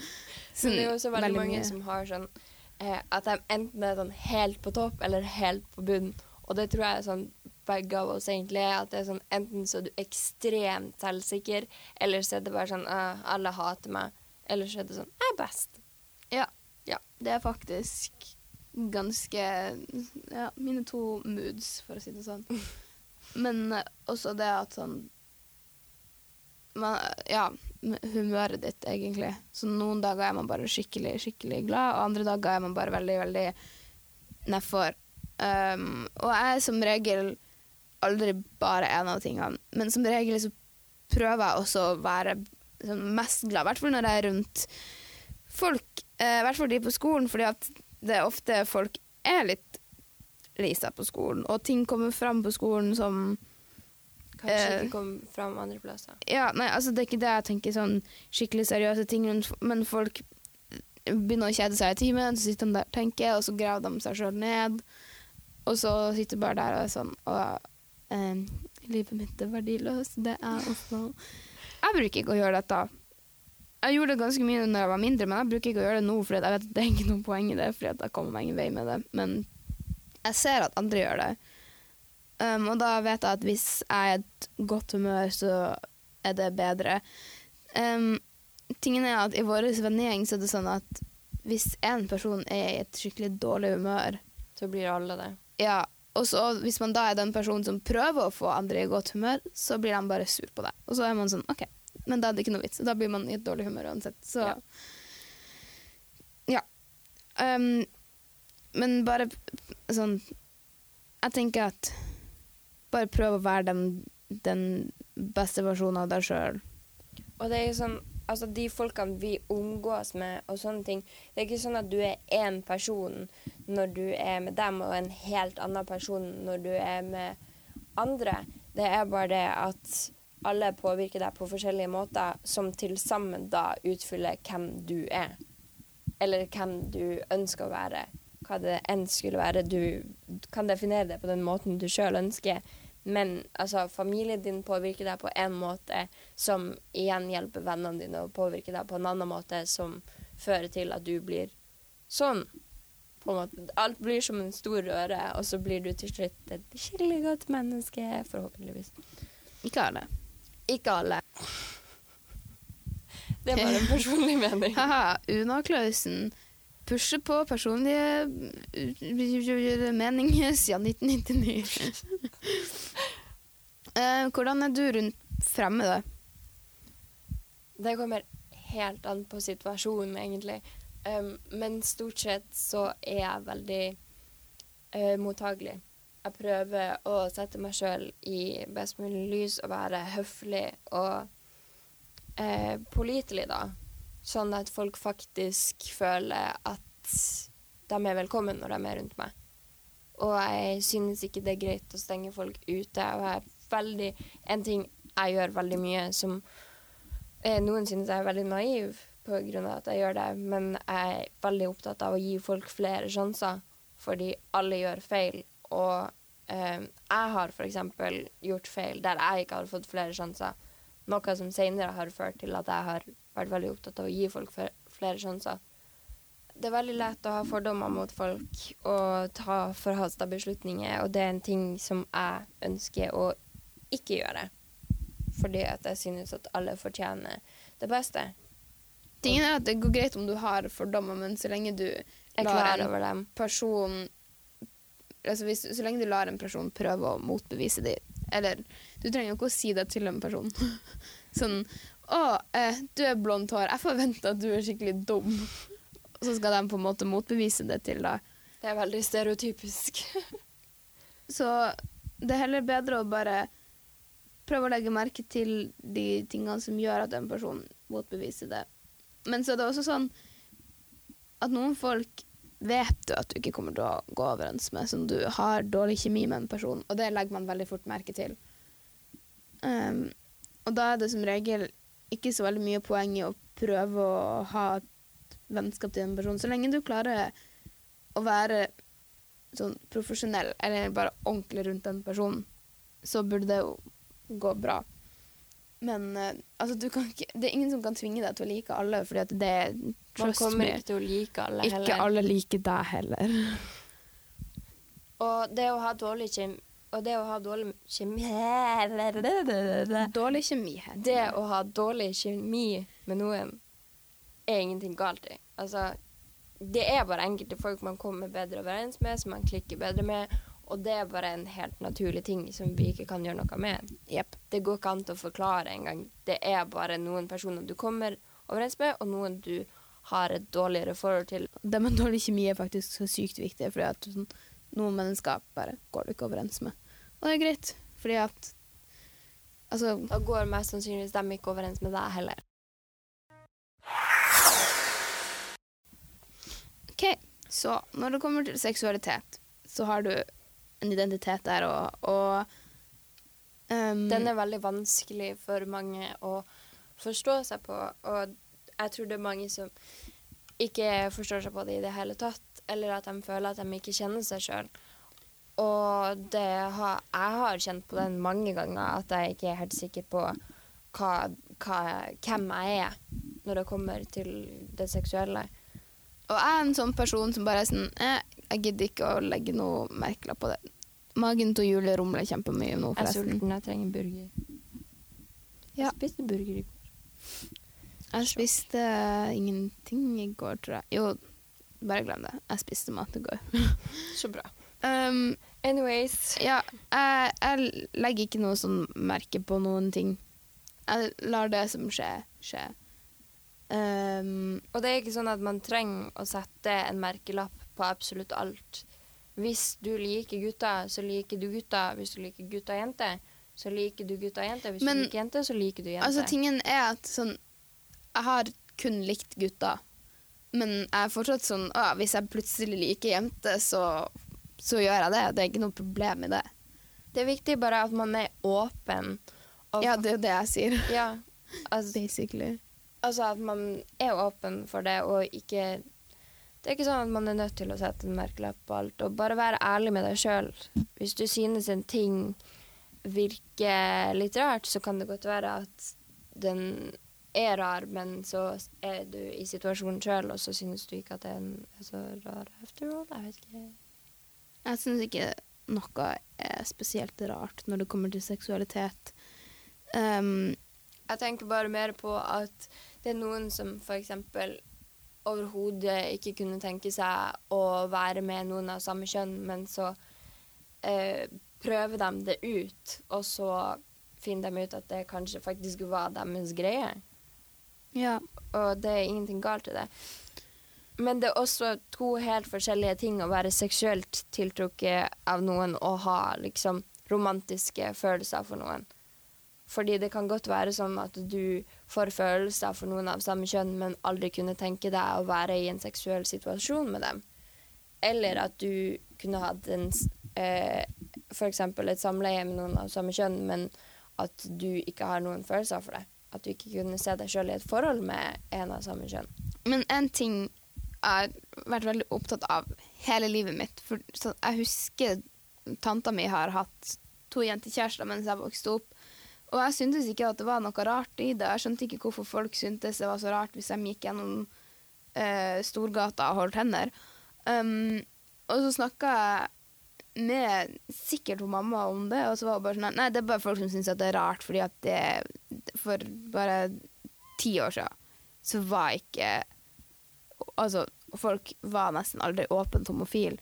[0.56, 1.68] Så det er jo også veldig, veldig mange mye.
[1.68, 2.26] som har sånn
[2.80, 6.14] eh, At de enten er sånn helt på topp eller helt på bunn.
[6.46, 7.24] Og det tror jeg er sånn
[7.68, 8.78] begge av oss egentlig er.
[8.78, 11.66] At det er sånn enten så er du ekstremt selvsikker,
[12.00, 14.24] eller så er det bare sånn «Ah, alle hater meg.
[14.46, 15.82] Eller så er det sånn jeg er best.
[16.32, 16.46] Ja.
[16.88, 17.00] Ja.
[17.20, 18.35] Det er faktisk
[18.76, 19.44] ganske
[20.30, 22.44] Ja, mine to moods, for å si det sånn.
[23.42, 24.98] Men eh, også det at sånn
[26.76, 27.48] man, Ja,
[28.12, 29.32] humøret ditt, egentlig.
[29.52, 32.92] Så noen dager er man bare skikkelig, skikkelig glad, og andre dager er man bare
[32.92, 33.46] veldig, veldig
[34.52, 34.96] nedfor.
[35.36, 37.34] Um, og jeg er som regel
[38.04, 40.50] aldri bare en av tingene, men som regel så
[41.12, 42.36] prøver jeg også å være
[42.84, 44.64] sånn mest glad, i hvert fall når jeg er rundt
[45.56, 47.68] folk, eh, i hvert fall de på skolen, fordi at
[48.08, 49.80] det er ofte folk er litt
[50.56, 53.36] lei seg på skolen, og ting kommer fram på skolen som
[54.36, 54.82] Kanskje Eh.
[54.84, 56.12] ikke kom fram andre plasser.
[56.28, 57.94] Ja, nei, altså det er ikke det jeg tenker sånn
[58.28, 60.20] skikkelig seriøse ting, men, men folk
[61.06, 63.86] begynner å kjede seg i timen, så sitter de der og tenker, og så graver
[63.86, 64.82] de seg sjøl ned,
[65.64, 67.70] og så sitter de bare der og er sånn og,
[68.12, 68.44] eh,
[68.86, 72.76] Livet mitt er verdiløst, det er også Jeg bruker ikke å gjøre dette.
[73.84, 76.00] Jeg gjorde det ganske mye når jeg var mindre, men jeg bruker ikke å gjøre
[76.00, 78.12] det nå, for jeg vet at det er ikke noe poeng i det, for jeg
[78.16, 78.96] kommer meg ingen vei med det.
[79.18, 79.34] Men
[80.26, 81.28] jeg ser at andre gjør det.
[82.42, 85.50] Um, og da vet jeg at hvis jeg er i et godt humør, så
[86.26, 86.98] er det bedre.
[87.76, 88.16] Um,
[88.82, 91.02] tingen er at i vår vennegjeng så er det sånn at
[91.46, 94.18] hvis en person er i et skikkelig dårlig humør,
[94.58, 95.30] Så blir alle det.
[95.62, 95.84] ja,
[96.16, 99.10] og så hvis man da er den personen som prøver å få andre i godt
[99.12, 100.72] humør, så blir de bare sur på deg.
[100.88, 101.66] Og så er man sånn OK,
[102.06, 102.82] men da er det ikke noe vits.
[102.86, 104.18] Da blir man i et dårlig humør uansett.
[104.24, 104.48] Så
[106.48, 106.62] Ja.
[107.36, 107.84] Um,
[108.72, 109.26] men bare
[109.92, 111.90] sånn Jeg tenker at
[112.94, 113.80] bare prøv å være den,
[114.28, 114.62] den
[115.14, 116.60] beste versjonen av deg sjøl.
[117.36, 121.38] Og det er jo sånn Altså, de folkene vi omgås med og sånne ting Det
[121.38, 123.28] er ikke sånn at du er én person
[123.70, 127.46] når du er med dem, og en helt annen person når du er med
[127.98, 128.40] andre.
[128.74, 129.94] Det er bare det at
[130.46, 135.36] alle påvirker deg på forskjellige måter, som til sammen da utfyller hvem du er.
[136.22, 138.06] Eller hvem du ønsker å være.
[138.46, 139.64] Hva det enn skulle være.
[139.66, 140.06] Du
[140.54, 142.62] kan definere det på den måten du sjøl ønsker.
[143.06, 148.32] Men altså, familien din påvirker deg på en måte som igjen hjelper vennene dine å
[148.34, 150.00] påvirke deg på en annen måte som
[150.42, 151.52] fører til at du blir
[152.10, 152.44] sånn.
[153.22, 153.66] På en måte.
[153.78, 157.48] Alt blir som en stor røre, og så blir du til slutt et skikkelig godt
[157.50, 158.90] menneske, forhåpentligvis.
[159.66, 160.06] Ikke alle.
[160.68, 161.20] Ikke alle.
[163.46, 164.74] Det er bare en personlig mening.
[164.74, 166.32] Haha, Una-Klausen
[166.86, 171.92] pusher på personlige uh, meninger siden 1999.
[173.96, 176.02] Eh, hvordan er du rundt fremmede?
[177.78, 178.20] Det kommer
[178.52, 180.62] helt an på situasjonen, egentlig.
[181.06, 183.98] Um, men stort sett så er jeg veldig
[184.96, 185.80] uh, mottagelig.
[186.26, 190.64] Jeg prøver å sette meg sjøl i best mulig lys og være høflig
[190.98, 191.28] og
[192.34, 193.60] eh, pålitelig, da.
[194.26, 197.12] Sånn at folk faktisk føler at
[197.86, 199.38] de er velkommen når de er rundt meg.
[200.26, 203.06] Og jeg synes ikke det er greit å stenge folk ute.
[203.06, 204.10] Og jeg er veldig
[204.50, 206.40] En ting jeg gjør veldig mye som
[207.44, 210.72] eh, Noen synes jeg er veldig naiv på grunn av at jeg gjør det, men
[210.74, 213.62] jeg er veldig opptatt av å gi folk flere sjanser,
[213.98, 215.40] fordi alle gjør feil.
[215.74, 216.15] Og
[216.52, 217.78] eh, jeg har f.eks.
[218.42, 220.58] gjort feil der jeg ikke har fått flere sjanser,
[221.06, 223.06] noe som senere har ført til at jeg har
[223.36, 225.60] vært veldig opptatt av å gi folk flere sjanser.
[226.56, 231.22] Det er veldig lett å ha fordommer mot folk og ta forhasta beslutninger, og det
[231.22, 233.26] er en ting som jeg ønsker å
[233.92, 234.48] ikke gjøre.
[235.36, 237.42] Fordi at jeg synes at alle fortjener
[237.80, 238.24] det beste.
[239.24, 242.46] Tingen er at det går greit om du har fordommer, men så lenge du er
[242.46, 243.26] lar klar en over dem.
[243.36, 244.06] person
[245.26, 247.98] altså hvis, Så lenge du lar en person prøve å motbevise det
[248.32, 248.62] Eller
[249.02, 250.50] du trenger jo ikke å si det til en person.
[251.38, 251.62] sånn
[252.06, 253.66] 'Å, eh, du er blondt hår.
[253.66, 255.40] Jeg forventer at du er skikkelig dum.'
[256.16, 258.22] Og så skal de på en måte motbevise det til deg.
[258.62, 260.00] Det er veldig stereotypisk.
[261.36, 261.46] Så
[262.22, 263.48] det er heller bedre å bare
[264.46, 267.60] prøve å legge merke til de tingene som gjør at en person
[267.92, 268.62] motbeviser det.
[269.26, 270.08] Men så er det også sånn
[271.42, 272.22] at noen folk
[272.58, 275.98] vet du at du ikke kommer til å gå overens med, som du har dårlig
[276.04, 278.36] kjemi med en person, og det legger man veldig fort merke til.
[279.62, 280.06] Um,
[280.66, 281.68] og da er det som regel
[282.12, 286.38] ikke så veldig mye poeng i å prøve å ha et vennskap til en person,
[286.40, 287.30] så lenge du klarer
[288.16, 288.66] å være
[289.56, 292.44] sånn profesjonell, eller bare ordentlig rundt den personen,
[293.06, 293.76] så burde det jo
[294.28, 294.80] gå bra.
[295.78, 298.50] Men eh, altså, du kan ikke, det er ingen som kan tvinge deg til å
[298.50, 299.56] like alle, fordi at det
[300.18, 301.84] Man kommer ikke til å like alle heller.
[301.84, 303.36] Ikke alle liker deg heller.
[305.26, 306.58] Og det å ha dårlig kjemi
[306.92, 308.26] Og det å ha dårlig kjemi
[310.18, 310.74] Dårlig kjemi.
[310.96, 313.54] Det å ha dårlig kjemi med noen
[314.46, 315.38] er ingenting galt i.
[315.58, 315.88] Altså,
[316.60, 320.36] det er bare enkelte folk man kommer bedre overens med, som man klikker bedre med,
[320.66, 323.92] og det er bare en helt naturlig ting som vi ikke kan gjøre noe med.
[324.10, 324.36] Yep.
[324.50, 326.06] Det går ikke an til å forklare engang.
[326.26, 329.64] Det er bare noen personer du kommer overens med, og noen du
[330.10, 331.46] har et dårligere forhold til.
[331.62, 334.28] Det med dårlig kjemi er faktisk så sykt viktig, fordi at sånn,
[334.78, 336.74] noen mennesker bare går du ikke overens med.
[337.20, 338.52] Og det er greit, fordi at
[339.66, 342.42] Altså, Da går mest sannsynligvis de ikke overens med deg heller.
[346.92, 347.02] OK,
[347.50, 350.12] så når det kommer til seksualitet, så har du
[350.80, 352.44] en identitet der, og, og
[353.70, 356.40] um, Den er veldig vanskelig for mange å
[357.00, 358.36] forstå seg på, og
[358.76, 359.70] jeg tror det er mange som
[360.60, 363.78] ikke forstår seg på det i det hele tatt, eller at de føler at de
[363.78, 364.70] ikke kjenner seg sjøl.
[365.60, 369.76] Og det har, jeg har kjent på den mange ganger, at jeg ikke er helt
[369.76, 370.24] sikker på
[370.96, 371.12] hva,
[371.64, 371.78] hva,
[372.24, 372.98] hvem jeg er
[373.46, 374.30] når det kommer til
[374.76, 375.46] det seksuelle.
[376.26, 379.22] Og jeg er en sånn person som bare er sånn eh, Jeg gidder ikke å
[379.24, 380.58] legge noe merkelapp på det.
[381.16, 384.28] Magen til Julie rumler kjempemye nå, Jeg er sulten, jeg trenger burger.
[385.76, 385.90] Ja.
[385.96, 387.56] Spiste burger i går.
[388.12, 388.82] Jeg spiste
[389.34, 390.86] ingenting i går, tror jeg.
[390.94, 391.08] Jo,
[391.82, 392.34] bare glem det.
[392.52, 393.42] Jeg spiste mat i går.
[394.20, 394.44] Så bra.
[394.84, 395.34] Um,
[395.66, 396.36] Anyways.
[396.44, 396.60] ja,
[396.92, 400.14] jeg, jeg legger ikke noe sånn merke på noen ting.
[400.86, 402.62] Jeg lar det som skjer, skje.
[403.66, 408.32] Um, Og det er ikke sånn at man trenger å sette en merkelapp på absolutt
[408.36, 408.84] alt.
[409.36, 411.96] Hvis du liker gutter, så liker du gutter.
[411.98, 413.18] Hvis du liker gutter og jenter,
[413.56, 414.72] så liker du gutter og jenter.
[414.72, 416.06] Hvis Men- du liker jenter, så liker du jenter.
[416.08, 417.36] altså, tingen er at sånn
[418.16, 418.44] Jeg har
[418.78, 419.78] kun likt gutter,
[420.56, 424.08] men jeg er fortsatt sånn å, Hvis jeg plutselig liker jenter, så,
[424.58, 425.34] så gjør jeg det.
[425.36, 426.42] Det er ikke noe problem i det.
[427.12, 429.18] det er viktig bare at man er åpen.
[429.82, 430.78] Ja, det er jo det jeg sier.
[430.92, 431.18] ja,
[431.70, 432.58] altså, Basically.
[433.02, 435.82] altså at man er åpen for det, og ikke
[436.66, 439.02] Det er ikke sånn at man er nødt til å sette en merkelapp på alt,
[439.06, 440.48] og bare være ærlig med deg sjøl.
[440.98, 442.16] Hvis du synes en ting
[443.06, 445.92] virker litt rart, så kan det godt være at
[446.34, 446.90] den
[447.38, 451.28] er rar, men så er du i situasjonen sjøl, og så synes du ikke at
[451.28, 453.06] den er så rar after all.
[453.14, 453.64] Jeg vet ikke.
[454.66, 455.32] Jeg syns ikke
[455.70, 456.12] noe
[456.50, 459.14] er spesielt rart når det kommer til seksualitet.
[459.94, 460.56] Um,
[461.06, 462.66] Jeg tenker bare mer på at
[463.04, 464.10] det er noen som f.eks.
[465.26, 469.90] overhodet ikke kunne tenke seg å være med noen av samme kjønn, men så
[470.86, 471.26] eh,
[471.62, 473.50] prøver de det ut, og så
[474.20, 476.94] finner de ut at det kanskje faktisk var deres greie.
[477.92, 478.18] ja.
[478.56, 479.84] Og det er ingenting galt i det.
[480.96, 485.98] Men det er også to helt forskjellige ting å være seksuelt tiltrukket av noen og
[486.06, 486.80] ha liksom
[487.10, 488.86] romantiske følelser for noen.
[489.68, 493.76] Fordi det kan godt være sånn at du får følelser for noen av samme kjønn,
[493.78, 497.22] men aldri kunne tenke deg å være i en seksuell situasjon med dem.
[498.04, 499.88] Eller at du kunne hatt en
[500.36, 500.84] eh,
[501.32, 503.68] for eksempel et samleie med noen av samme kjønn, men
[504.22, 506.04] at du ikke har noen følelser for det.
[506.34, 509.28] At du ikke kunne se deg sjøl i et forhold med en av samme kjønn.
[509.68, 510.46] Men en ting
[510.96, 512.66] jeg har vært veldig opptatt av
[513.06, 515.20] hele livet mitt for, Jeg husker
[515.84, 516.96] tanta mi har hatt
[517.30, 518.95] to jentekjærester mens jeg vokste opp.
[519.54, 521.46] Og jeg syntes ikke at det var noe rart i det.
[521.46, 524.40] Jeg skjønte ikke hvorfor folk syntes det var så rart hvis de gikk gjennom
[525.14, 526.90] eh, Storgata og holdt hender.
[527.46, 528.00] Um,
[528.50, 529.52] og så snakka jeg
[530.26, 533.28] med sikkert hun mamma om det, og så var hun bare sånn Nei, det er
[533.28, 536.00] bare folk som syns det er rart, fordi at det For
[536.32, 536.70] bare
[537.40, 538.02] ti år siden
[538.46, 539.30] så var ikke
[540.56, 540.86] Altså,
[541.18, 543.38] folk var nesten aldri åpent homofil.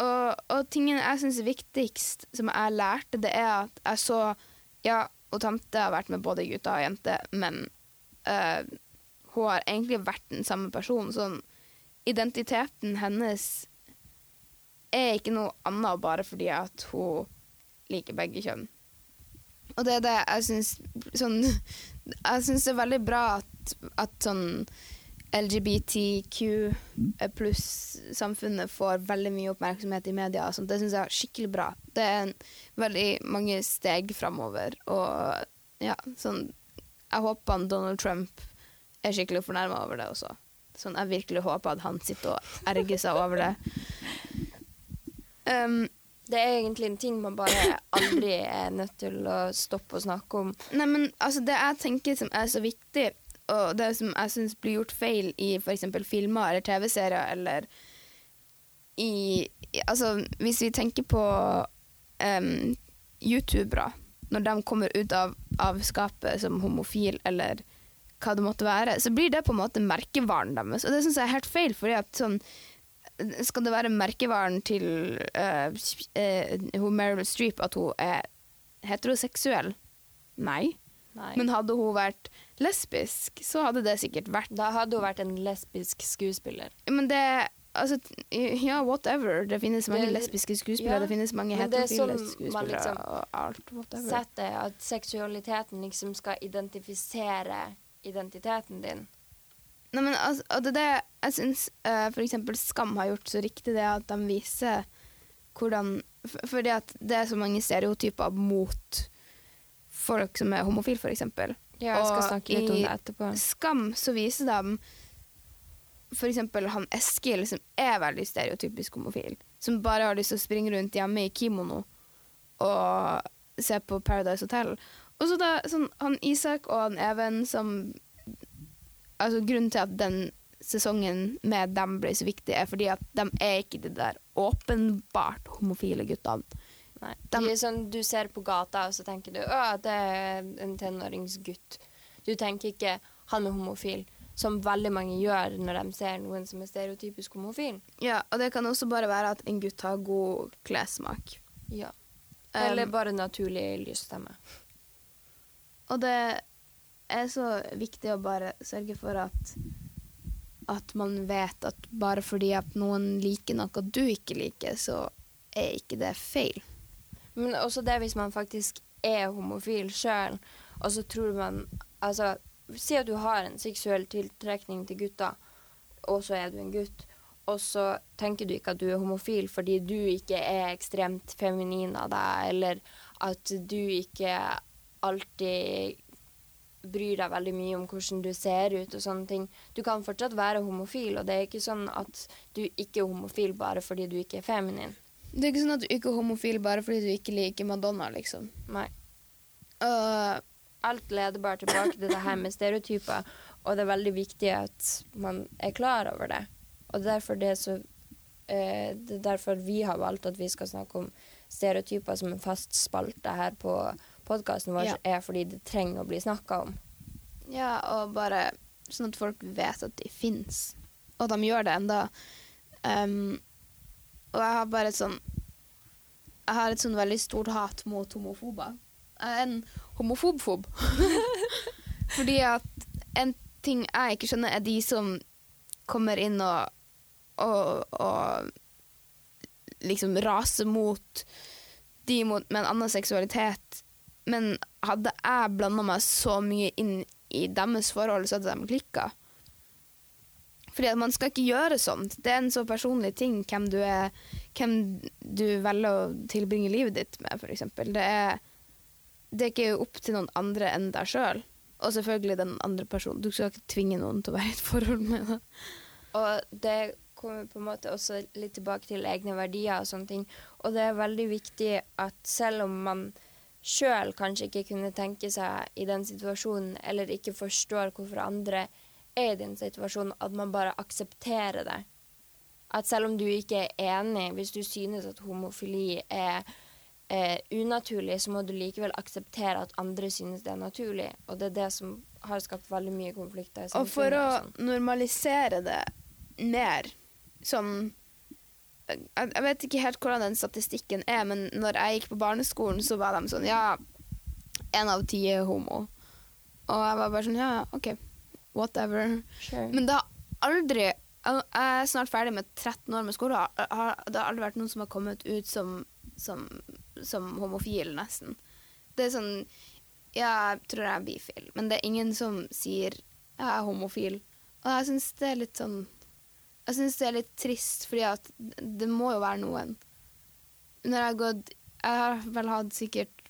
[0.00, 4.18] Og, og tingen jeg syns er viktigst, som jeg lærte, det er at jeg så
[4.84, 7.64] Ja, og tante har vært med både gutter og jenter, men
[8.28, 8.62] uh,
[9.34, 11.12] hun har egentlig vært den samme personen.
[11.14, 11.40] Sånn
[12.08, 13.66] identiteten hennes
[14.94, 17.26] er ikke noe annet bare fordi at hun
[17.90, 18.68] liker begge kjønn.
[19.74, 20.68] Og det er det jeg syns
[21.18, 21.40] sånn,
[22.04, 23.72] Jeg syns det er veldig bra at,
[24.04, 24.44] at sånn
[25.34, 26.36] LGBTQ
[27.34, 30.50] pluss-samfunnet får veldig mye oppmerksomhet i media.
[30.52, 31.72] Det syns jeg er skikkelig bra.
[31.94, 32.32] Det er
[32.80, 34.76] veldig mange steg framover.
[34.90, 36.48] Og ja, sånn
[37.12, 38.40] Jeg håper han Donald Trump
[39.04, 40.32] er skikkelig fornærma over det også.
[40.74, 43.52] Sånn, jeg virkelig håper at han sitter og erger seg over det.
[45.46, 45.84] Um,
[46.26, 50.40] Det er egentlig en ting man bare aldri er nødt til å stoppe å snakke
[50.40, 50.54] om.
[50.72, 53.10] Nei, men altså, det jeg tenker som er så viktig,
[53.52, 55.84] og det som jeg syns blir gjort feil i f.eks.
[56.08, 57.68] filmer eller TV-serier eller
[58.96, 59.10] i
[59.90, 61.20] Altså, hvis vi tenker på
[62.22, 62.74] um,
[63.24, 63.90] youtubere,
[64.34, 67.62] når de kommer ut av, av skapet som homofil eller
[68.24, 70.86] hva det måtte være, så blir det på en måte merkevaren deres.
[70.86, 72.38] Og det syns jeg er helt feil, fordi at sånn
[73.46, 74.86] skal det være merkevaren til
[75.38, 78.24] uh, uh, Meryl Streep at hun er
[78.88, 79.74] heteroseksuell?
[80.40, 80.74] Nei.
[81.14, 81.34] Nei.
[81.38, 82.30] Men hadde hun vært
[82.62, 86.74] lesbisk, så hadde det sikkert vært da hadde hun vært en lesbisk skuespiller.
[86.90, 87.22] Men det
[87.74, 87.98] Altså,
[88.30, 89.44] ja, whatever.
[89.46, 93.24] Det finnes mange Det- lesbiske skuespillere, ja, det finnes mange er heterofile skuespillere liksom og
[93.32, 93.72] alt.
[93.72, 94.08] Whatever.
[94.10, 99.06] Sett det at seksualiteten liksom skal identifisere identiteten din.
[99.92, 103.30] Nei, men altså, og det er det jeg syns uh, for eksempel Skam har gjort
[103.30, 104.84] så riktig, det at de viser
[105.54, 106.02] hvordan
[106.46, 109.08] Fordi at det er så mange stereotyper mot
[109.88, 111.54] folk som er homofile, eksempel.
[111.80, 113.28] Ja, jeg skal Og snakke litt om det etterpå.
[113.36, 114.78] Skam så viser de
[116.16, 119.36] for eksempel han Eskil, som er veldig stereotypisk homofil.
[119.62, 121.82] Som bare har lyst til å springe rundt hjemme i kimono
[122.64, 123.20] og
[123.60, 124.74] se på Paradise Hotel.
[125.20, 127.92] Og så da sånn, han Isak og han Even som
[129.22, 130.16] Altså Grunnen til at den
[130.64, 135.50] sesongen med dem ble så viktig, er fordi at de er ikke de der åpenbart
[135.58, 136.42] homofile guttene.
[137.02, 137.12] Nei.
[137.30, 140.38] De- De er sånn, du ser på gata, og så tenker du å, det er
[140.64, 141.78] en tenåringsgutt.
[142.24, 142.96] Du tenker ikke
[143.32, 147.78] han er homofil, som veldig mange gjør når de ser noen som er stereotypisk homofil.
[148.02, 151.38] Ja, Og det kan også bare være at en gutt har god klessmak.
[151.70, 151.92] Ja.
[152.54, 154.34] Um, Eller bare naturlig lysstemme.
[155.90, 156.18] Og det
[157.14, 159.56] er så viktig å bare sørge for at
[160.68, 165.10] at man vet at bare fordi at noen liker noe du ikke liker, så
[165.54, 166.56] er ikke det feil.
[167.34, 170.38] Men også det hvis man faktisk er homofil sjøl,
[170.80, 171.66] og så tror man
[172.04, 172.34] Altså,
[172.72, 175.34] si at du har en seksuell tiltrekning til gutter,
[176.08, 177.06] og så er du en gutt,
[177.50, 181.92] og så tenker du ikke at du er homofil fordi du ikke er ekstremt feminin
[182.00, 182.80] av deg, eller
[183.24, 184.38] at du ikke
[185.04, 186.00] alltid
[186.84, 189.46] bryr deg veldig mye om hvordan du ser ut og sånne ting.
[189.76, 193.54] Du kan fortsatt være homofil, og det er ikke sånn at du ikke er homofil
[193.56, 194.96] bare fordi du ikke er feminin.
[195.32, 198.10] Det er ikke sånn at du ikke er homofil bare fordi du ikke liker Madonna,
[198.14, 198.50] liksom.
[198.72, 198.86] Nei.
[199.84, 200.44] Og
[200.88, 203.24] alt leder bare tilbake til det her med stereotyper,
[203.64, 206.42] og det er veldig viktig at man er klar over det.
[206.92, 207.76] Og det er derfor, det er så,
[208.48, 211.08] eh, det er derfor vi har valgt at vi skal snakke om
[211.48, 213.74] stereotyper som en fast spalte her på
[214.28, 214.96] podkasten vår, Ja.
[215.04, 216.78] er fordi det trenger å bli snakka om.
[217.50, 218.50] ja, og bare
[218.90, 220.74] sånn at folk vet at de fins.
[221.20, 222.08] Og de gjør det enda.
[222.84, 223.40] Um,
[224.32, 225.18] og jeg har bare et sånn
[226.46, 228.74] Jeg har et sånn veldig stort hat mot homofober.
[229.24, 229.62] En
[229.98, 230.66] homofobfob.
[232.16, 235.14] Fordi at en ting jeg ikke skjønner, er de som
[235.88, 236.68] kommer inn og,
[237.40, 238.50] og, og
[239.84, 241.24] liksom raser mot
[242.04, 243.82] de mot, med en annen seksualitet.
[244.28, 244.54] Men
[244.84, 246.96] hadde jeg blanda meg så mye inn
[247.34, 249.10] i deres forhold, så hadde de klikka.
[250.74, 252.16] Fordi at man skal ikke gjøre sånt.
[252.18, 254.10] Det er en så personlig ting hvem du er,
[254.58, 254.74] hvem
[255.22, 257.62] du velger å tilbringe livet ditt med, f.eks.
[257.94, 258.40] Det er,
[259.34, 261.42] det er ikke opp til noen andre enn deg sjøl.
[261.84, 263.22] Og selvfølgelig den andre personen.
[263.24, 265.64] Du skal ikke tvinge noen til å være i et forhold med deg.
[266.14, 266.78] Og det
[267.18, 270.24] kommer på en måte også litt tilbake til egne verdier og sånne ting.
[270.62, 271.72] Og det er veldig viktig
[272.04, 273.06] at selv om man
[273.64, 278.66] sjøl kanskje ikke kunne tenke seg i den situasjonen, eller ikke forstår hvorfor andre
[279.16, 281.80] er i den situasjonen, at man bare aksepterer det.
[282.74, 286.44] At selv om du ikke er enig, hvis du synes at homofili er
[287.12, 291.10] er unaturlig, så må du likevel akseptere at andre synes det er naturlig.
[291.28, 294.54] Og det er det som har skapt veldig mye konflikter Og for å og sånn.
[294.70, 295.82] normalisere det
[296.40, 296.88] mer,
[297.44, 297.92] sånn
[298.88, 302.82] jeg, jeg vet ikke helt hvordan den statistikken er, men når jeg gikk på barneskolen,
[302.84, 303.76] så var de sånn Ja,
[304.76, 305.86] én av ti er homo.
[306.68, 307.94] Og jeg var bare sånn Ja, OK,
[308.56, 309.18] whatever.
[309.40, 309.68] Sure.
[309.72, 310.08] Men det har
[310.44, 314.58] aldri Jeg er snart ferdig med 13 år med skole, og det har aldri vært
[314.60, 315.78] noen som har kommet ut som,
[316.20, 316.44] som,
[317.02, 318.36] som homofil, nesten.
[318.94, 319.32] Det er sånn
[320.14, 322.94] Ja, jeg tror jeg er bifil, men det er ingen som sier
[323.34, 324.20] jeg er homofil.
[324.62, 325.78] Og jeg syns det er litt sånn
[326.68, 329.74] Jeg syns det er litt trist, fordi at det må jo være noen.
[330.84, 333.24] Når jeg har gått Jeg har vel hatt sikkert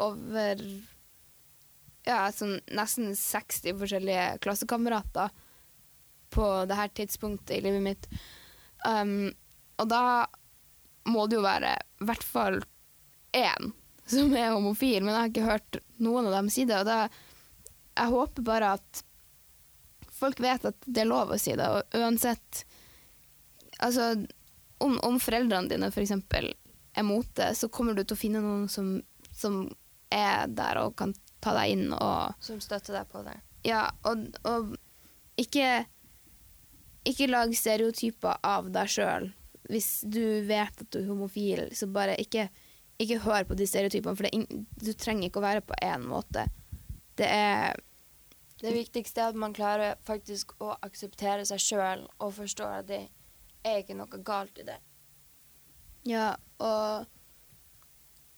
[0.00, 0.64] over
[2.08, 5.32] ja, sånn nesten 60 forskjellige klassekamerater
[6.32, 8.08] på det her tidspunktet i livet mitt.
[8.86, 9.28] Um,
[9.80, 10.02] og da
[11.10, 12.60] må det jo være i hvert fall
[13.36, 13.70] én
[14.10, 16.80] som er homofil, men jeg har ikke hørt noen av dem si det.
[16.82, 17.04] Og da,
[17.94, 19.02] jeg håper bare at
[20.20, 22.64] folk vet at det er lov å si det, og uansett
[23.80, 24.10] Altså,
[24.84, 26.10] om, om foreldrene dine f.eks.
[26.92, 28.90] er mot det, så kommer du til å finne noen som,
[29.32, 29.62] som
[30.12, 33.38] er der og kan ta deg inn og Som støtter deg på det.
[33.64, 34.74] ja, og, og
[35.40, 35.86] ikke
[37.08, 39.30] Ikke lag stereotyper av deg sjøl.
[39.72, 42.50] Hvis du vet at du er homofil, så bare ikke,
[43.00, 45.76] ikke hør på de stereotypene, for det er ing- du trenger ikke å være på
[45.84, 46.46] én måte.
[47.16, 47.78] Det er
[48.60, 52.98] Det viktigste er at man klarer faktisk å akseptere seg sjøl og forstå at det
[53.64, 54.76] er ikke noe galt i det.
[56.04, 57.06] Ja, og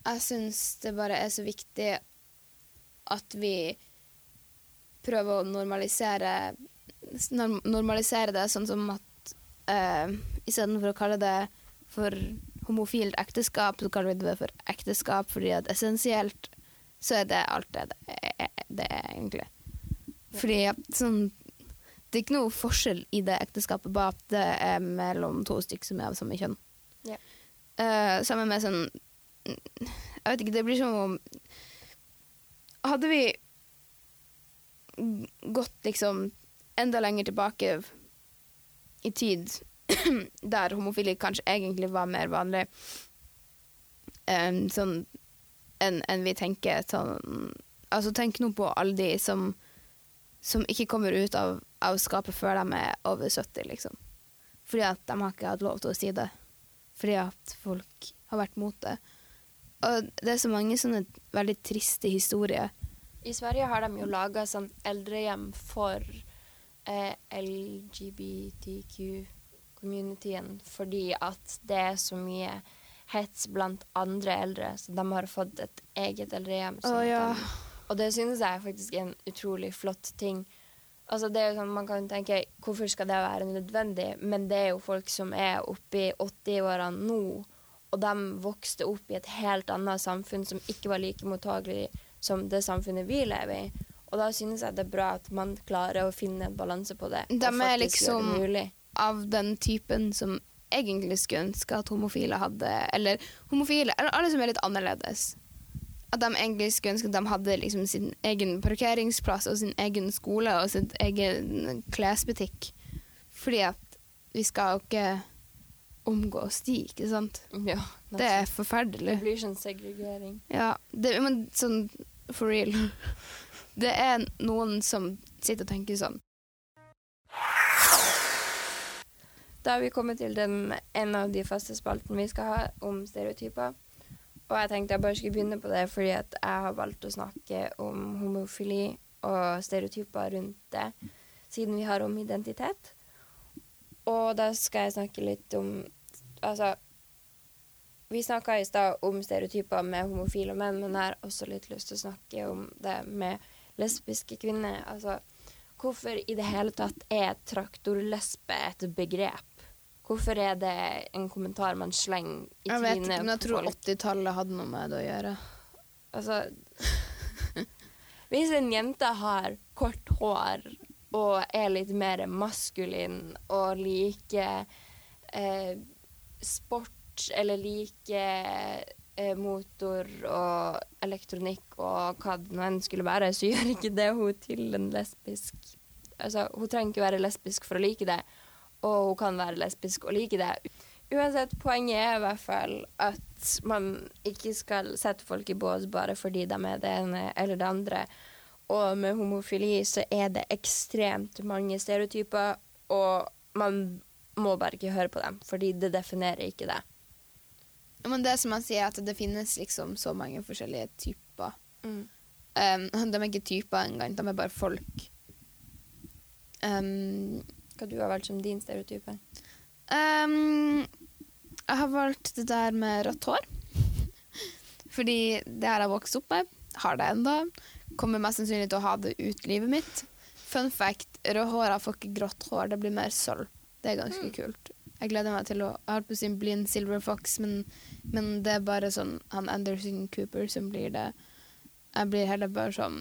[0.07, 1.99] jeg syns det bare er så viktig
[3.11, 3.75] at vi
[5.03, 6.55] prøver å normalisere
[7.35, 9.35] norm- normalisere det sånn som at
[9.71, 10.07] uh,
[10.47, 11.37] istedenfor å kalle det
[11.91, 12.15] for
[12.67, 16.51] homofilt ekteskap, så kaller vi det for ekteskap, fordi at essensielt
[17.03, 19.49] så er det alt det det er, det egentlig.
[20.33, 21.23] Fordi at sånn
[22.13, 25.89] Det er ikke noe forskjell i det ekteskapet, bare at det er mellom to stykker
[25.89, 26.59] som er av samme kjønn.
[27.09, 27.17] Ja.
[27.81, 28.83] Uh, sammen med sånn
[29.49, 31.15] Jeg vet ikke, det blir som om
[32.85, 33.23] Hadde vi
[35.57, 36.27] gått liksom
[36.77, 37.83] enda lenger tilbake
[39.03, 39.51] i tid,
[40.55, 42.66] der homofili kanskje egentlig var mer vanlig
[44.26, 45.03] um, sånn
[45.82, 47.53] enn en vi tenker sånn
[47.93, 49.51] Altså, tenk nå på alle de som
[50.43, 53.95] som ikke kommer ut av, av skapet før de er over 70, liksom.
[54.66, 56.24] Fordi at de har ikke hatt lov til å si det.
[56.99, 58.97] Fordi at folk har vært mot det.
[59.86, 61.05] Og det er så mange sånne
[61.36, 62.74] veldig triste historier.
[63.22, 66.03] I Sverige har de jo laga sånn eldrehjem for
[66.90, 67.14] eh,
[69.83, 72.62] LGBTQ-communityen fordi at det er så mye
[73.12, 76.78] hets blant andre eldre, så de har fått et eget eldrehjem.
[76.85, 77.35] Oh, ja.
[77.91, 80.47] Og det synes jeg faktisk er en utrolig flott ting.
[81.12, 84.57] Altså det er jo sånn, Man kan tenke hvorfor skal det være nødvendig, men det
[84.57, 87.45] er jo folk som er oppe i 80-årene nå,
[87.93, 91.91] og de vokste opp i et helt annet samfunn som ikke var like mottagelig
[92.22, 93.89] som det samfunnet vi lever i.
[94.12, 97.09] Og da synes jeg det er bra at man klarer å finne en balanse på
[97.12, 97.26] det.
[97.28, 98.72] De er faktisk liksom- det mulig.
[99.01, 100.40] Av den typen som
[100.72, 103.20] egentlig skulle ønske at homofile hadde Eller
[103.51, 105.36] homofile, eller alle som er litt annerledes.
[106.12, 110.11] At de egentlig skulle ønske at de hadde liksom sin egen parkeringsplass og sin egen
[110.12, 112.72] skole og sin egen klesbutikk.
[113.32, 113.99] Fordi at
[114.34, 115.07] vi skal jo ikke
[116.09, 117.43] omgås de, ikke sant?
[117.66, 117.78] Ja,
[118.11, 119.14] Det er forferdelig.
[119.18, 120.40] det blir sånn segregering.
[120.51, 121.86] Ja, det, men sånn
[122.32, 122.72] for real.
[123.78, 126.18] Det er noen som sitter og tenker sånn.
[129.63, 133.05] Da har vi kommet til den, en av de faste spaltene vi skal ha om
[133.07, 133.77] stereotyper.
[134.49, 137.13] Og jeg tenkte jeg bare skulle begynne på det fordi at jeg har valgt å
[137.15, 140.89] snakke om homofili og stereotyper rundt det,
[141.53, 142.95] siden vi har om identitet.
[144.11, 145.75] Og da skal jeg snakke litt om
[146.43, 146.73] Altså,
[148.11, 151.93] vi snakka i stad om stereotyper med homofile menn, men jeg har også litt lyst
[151.93, 153.45] til å snakke om det med
[153.79, 154.81] lesbiske kvinner.
[154.91, 155.21] Altså,
[155.79, 159.51] hvorfor i det hele tatt er traktorlesbe et begrep?
[160.13, 160.77] Hvorfor er det
[161.17, 164.93] en kommentar man slenger i Jeg vet ikke, men jeg tror 80-tallet hadde noe med
[164.93, 165.35] det å gjøre.
[166.13, 166.43] Altså
[168.33, 170.67] Hvis en jente har kort hår
[171.17, 174.65] og er litt mer maskulin og liker
[175.33, 175.75] eh,
[176.41, 178.85] sport eller liker
[179.17, 184.09] eh, motor og elektronikk og hva det nå enn skulle være, så gjør ikke det
[184.17, 185.79] hun til en lesbisk
[186.23, 188.21] Altså, hun trenger ikke være lesbisk for å like det,
[188.83, 190.57] og hun kan være lesbisk og like det
[191.12, 192.70] Uansett, poenget er i hvert fall
[193.03, 193.89] at man
[194.24, 198.07] ikke skal sette folk i bås bare fordi de er det ene eller det andre.
[198.72, 202.57] Og med homofili så er det ekstremt mange stereotyper,
[202.89, 203.28] og
[203.59, 204.01] man
[204.41, 206.80] må bare ikke høre på dem, fordi det definerer ikke det.
[208.09, 211.53] Men det som man sier, er at det finnes liksom så mange forskjellige typer.
[211.85, 212.07] Mm.
[212.53, 215.11] Um, de er ikke typer engang, de er bare folk.
[216.64, 217.43] Um,
[217.79, 219.16] Hva du har valgt som din stereotype?
[219.93, 220.85] um,
[221.62, 223.47] jeg har valgt det der med rødt hår.
[224.97, 226.51] Fordi det har jeg vokst opp med.
[226.83, 227.37] Har det enda.
[228.01, 230.05] Kommer mest sannsynlig til å ha det ut livet mitt.
[230.53, 233.49] Fun fact, rødhåra får ikke grått hår, det blir mer sølv.
[233.83, 234.73] Det er ganske kult.
[235.03, 237.62] Jeg gleder meg til å jeg holdt på å si bli en silver fox, men,
[238.14, 241.09] men det er bare sånn han Anderson Cooper som blir det.
[241.97, 243.01] Jeg blir heller bare sånn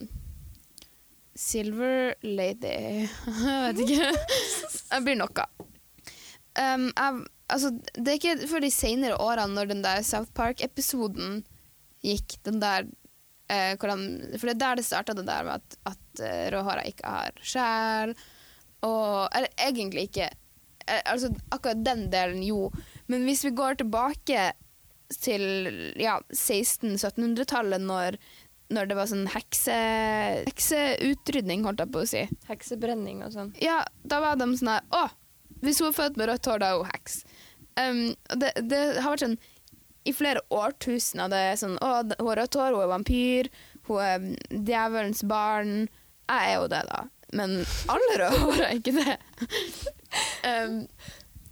[1.38, 3.07] Silver lady.
[3.45, 4.09] jeg vet ikke.
[4.93, 5.45] jeg blir noe.
[6.59, 11.41] Um, jeg, altså, det er ikke før de senere årene, når den der South Park-episoden
[12.03, 12.89] gikk, den der
[13.51, 16.86] eh, de, For det er der det starta, det der med at, at uh, rødhåra
[16.89, 18.15] ikke har sjel.
[18.82, 20.32] Og Eller egentlig ikke.
[20.88, 22.71] Eh, altså, akkurat den delen, jo.
[23.07, 24.51] Men hvis vi går tilbake
[25.19, 28.17] til ja, 1600-1700-tallet, når,
[28.72, 29.78] når det var sånn hekse,
[30.47, 32.26] hekseutrydning, holdt jeg på å si.
[32.47, 33.53] Heksebrenning og sånn.
[33.61, 35.07] Ja, da var de sånn her Å,
[35.61, 37.22] hvis hun er født med rødt hår, da er hun heks.
[37.80, 38.03] Um,
[38.39, 39.39] det, det har vært sånn
[40.07, 41.30] i flere årtusener.
[41.32, 43.51] Det er sånn Å, hun har rødt hår, hun er vampyr,
[43.89, 44.36] hun er mm,
[44.69, 45.74] djevelens barn.
[46.32, 47.01] Jeg er jo det, da.
[47.38, 47.57] Men
[47.91, 49.17] alle røde hår er ikke det.
[50.49, 50.78] um,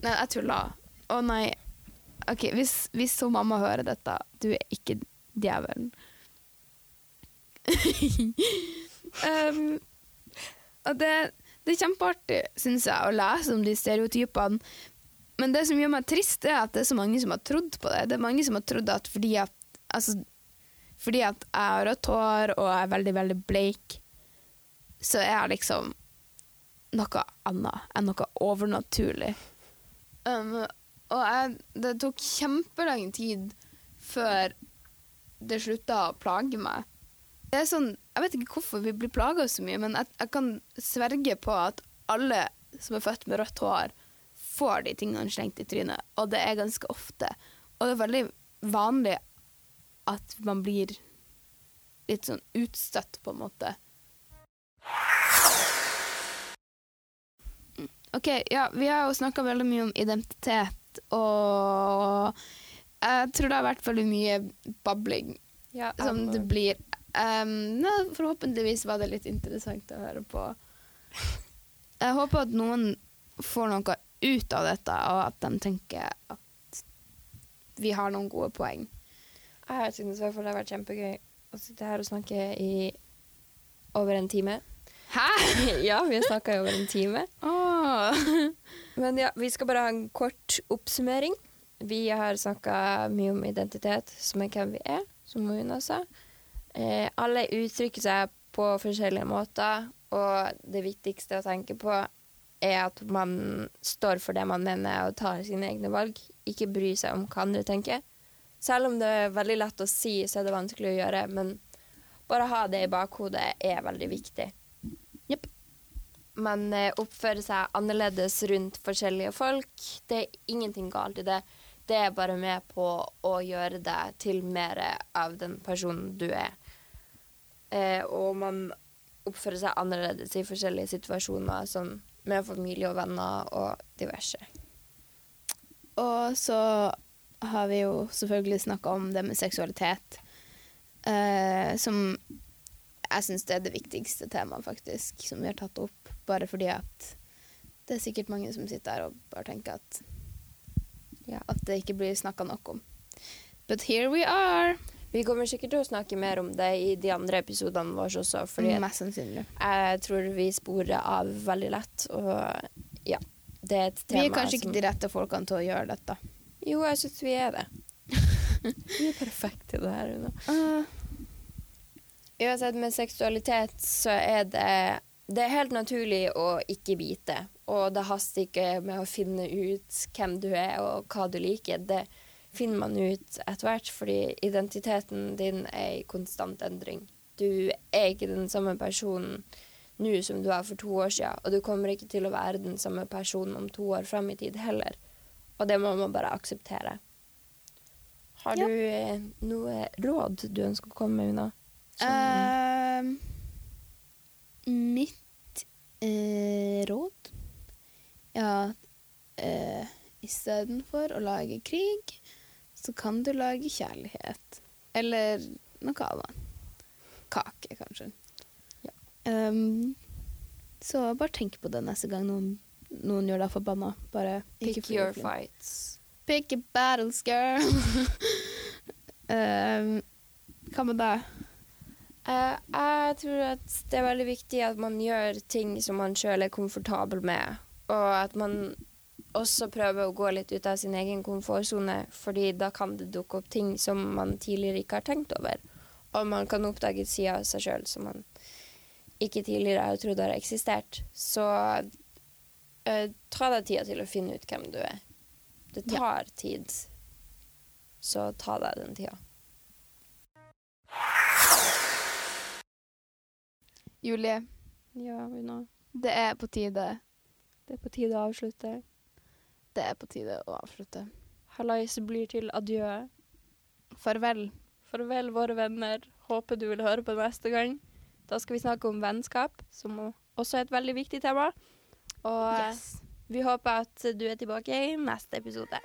[0.04, 0.74] nei, jeg tuller.
[1.10, 1.44] Å nei.
[2.30, 5.00] OK, hvis, hvis hun mamma hører dette, du er ikke
[5.40, 5.90] djevelen.
[9.26, 9.78] Um,
[10.90, 11.14] og det,
[11.66, 14.60] det er kjempeartig, syns jeg, å lese om de stereotypene.
[15.40, 17.78] Men det som gjør meg trist, er at det er så mange som har trodd
[17.80, 18.10] på det.
[18.10, 19.54] Det er mange som har trodd at fordi at,
[19.96, 20.18] altså,
[21.00, 24.00] fordi at jeg har rødt hår og er veldig, veldig bleik,
[25.00, 25.94] så er jeg liksom
[27.00, 29.32] noe annet enn noe overnaturlig.
[30.28, 30.58] Um,
[31.14, 31.56] og jeg,
[31.86, 33.54] det tok kjempelang tid
[34.04, 34.54] før
[35.40, 36.89] det slutta å plage meg.
[37.50, 40.32] Det er sånn, Jeg vet ikke hvorfor vi blir plaga så mye, men jeg, jeg
[40.36, 41.82] kan sverge på at
[42.12, 42.44] alle
[42.78, 43.94] som er født med rødt hår,
[44.40, 47.30] får de tingene slengt i trynet, og det er ganske ofte.
[47.80, 48.24] Og det er veldig
[48.74, 49.18] vanlig
[50.10, 50.94] at man blir
[52.10, 53.74] litt sånn utstøtt, på en måte.
[58.18, 62.34] OK, ja, vi har jo snakka veldig mye om identitet, og
[63.00, 64.40] jeg tror det har vært veldig mye
[64.86, 65.36] babling
[65.78, 66.80] Ja, som det blir.
[67.10, 70.44] Um, ja, forhåpentligvis var det litt interessant å høre på.
[72.00, 72.92] Jeg håper at noen
[73.42, 76.84] får noe ut av dette, og at de tenker at
[77.80, 78.86] vi har noen gode poeng.
[79.70, 81.14] Jeg synes i hvert fall det har vært kjempegøy
[81.56, 82.90] å sitte her og snakke i
[83.98, 84.60] over en time.
[85.10, 85.28] Hæ?!
[85.90, 87.26] ja, vi har snakka i over en time.
[87.42, 88.14] Oh.
[89.02, 91.34] Men ja, vi skal bare ha en kort oppsummering.
[91.80, 96.04] Vi har snakka mye om identitet, som er hvem vi er, som Mona sa.
[96.80, 101.92] Eh, alle uttrykker seg på forskjellige måter, og det viktigste å tenke på
[102.60, 106.18] er at man står for det man mener og tar sine egne valg.
[106.48, 108.02] Ikke bry seg om hva andre tenker.
[108.60, 111.54] Selv om det er veldig lett å si, så er det vanskelig å gjøre, men
[112.30, 114.50] bare ha det i bakhodet er veldig viktig.
[115.32, 115.48] Yep.
[116.40, 119.88] Man eh, oppfører seg annerledes rundt forskjellige folk.
[120.08, 121.42] Det er ingenting galt i det.
[121.90, 122.86] Det er bare med på
[123.26, 124.80] å gjøre deg til mer
[125.18, 126.59] av den personen du er.
[127.70, 128.62] Eh, og man
[129.30, 132.00] oppfører seg annerledes i forskjellige situasjoner, som
[132.30, 134.40] med familie og venner og diverse.
[136.00, 136.60] Og så
[137.40, 140.20] har vi jo selvfølgelig snakka om det med seksualitet,
[141.08, 142.18] eh, som
[143.10, 146.12] jeg syns det er det viktigste temaet, faktisk, som vi har tatt opp.
[146.30, 147.14] Bare fordi at
[147.90, 150.02] det er sikkert mange som sitter her og bare tenker at
[151.30, 152.82] ja, at det ikke blir snakka nok om.
[153.68, 154.78] But here we are.
[155.12, 158.44] Vi kommer sikkert til å snakke mer om det i de andre episodene våre også,
[158.50, 159.46] fordi Mest sannsynlig.
[159.58, 162.30] jeg tror vi sporer av veldig lett, og
[163.10, 163.18] ja,
[163.62, 165.90] det er et tema Vi er kanskje som ikke de rette folkene til å gjøre
[165.96, 166.18] dette.
[166.68, 167.66] Jo, jeg syns vi er det.
[169.00, 170.16] vi er perfekte til det her.
[170.46, 171.00] Uh,
[172.40, 174.72] Uansett, med seksualitet så er det
[175.30, 177.44] Det er helt naturlig å ikke vite.
[177.70, 181.84] Og det haster ikke med å finne ut hvem du er og hva du liker.
[181.86, 182.06] Det
[182.52, 187.04] finner man ut etter hvert, fordi identiteten din er i konstant endring.
[187.40, 189.44] Du er ikke den samme personen
[190.00, 192.62] nå som du var for to år siden, og du kommer ikke til å være
[192.64, 194.96] den samme personen om to år fram i tid heller.
[195.60, 196.98] Og det må man bare akseptere.
[198.46, 198.66] Har Ja.
[198.68, 201.52] du eh, noe råd du ønsker å komme med, Una?
[202.00, 203.20] Som- Ehm,
[204.66, 205.66] mitt
[206.04, 207.32] uh, råd
[208.36, 208.72] Ja,
[209.44, 209.86] uh,
[210.24, 212.14] istedenfor å lage krig,
[212.90, 214.62] så kan du lage kjærlighet.
[214.98, 215.44] Eller
[215.86, 216.38] noe annet.
[217.30, 218.08] Kake, kanskje.
[218.82, 218.94] Ja.
[219.30, 219.94] Um,
[220.82, 222.56] så bare tenk på det neste gang noen,
[222.90, 223.92] noen gjør deg forbanna.
[224.10, 226.00] Bare pick, Pick your fights.
[226.26, 227.62] Pick your battles, girl.
[229.30, 230.02] um,
[230.74, 231.30] hva med deg?
[232.26, 236.42] Uh, jeg tror at det er veldig viktig at man gjør ting som man sjøl
[236.42, 237.62] er komfortabel med,
[237.94, 238.74] og at man
[239.38, 243.38] også prøve å gå litt ut av sin egen komfortsone, fordi da kan det dukke
[243.42, 245.62] opp ting som man tidligere ikke har tenkt over,
[246.18, 248.24] og man kan oppdage sider av seg sjøl som man
[249.22, 251.04] ikke tidligere har trodd har eksistert.
[251.14, 255.02] Så uh, ta deg tida til å finne ut hvem du er.
[255.76, 256.00] Det Ja.
[256.00, 256.72] tar tid,
[258.02, 259.18] så ta deg den tida.
[264.02, 264.46] Julie,
[264.94, 265.66] Ja, Una.
[265.94, 267.00] det er på tide.
[267.68, 268.82] Det er på tide å avslutte.
[269.76, 271.06] Det er på tide å avslutte.
[271.58, 273.08] Hallais blir til adjø.
[274.00, 274.50] Farvel.
[274.90, 276.04] Farvel, våre venner.
[276.30, 277.78] Håper du vil høre på neste gang.
[278.30, 279.98] Da skal vi snakke om vennskap, som
[280.38, 281.50] også er et veldig viktig tema.
[282.24, 283.02] Og eh, Yes.
[283.30, 285.82] vi håper at du er tilbake i neste episode.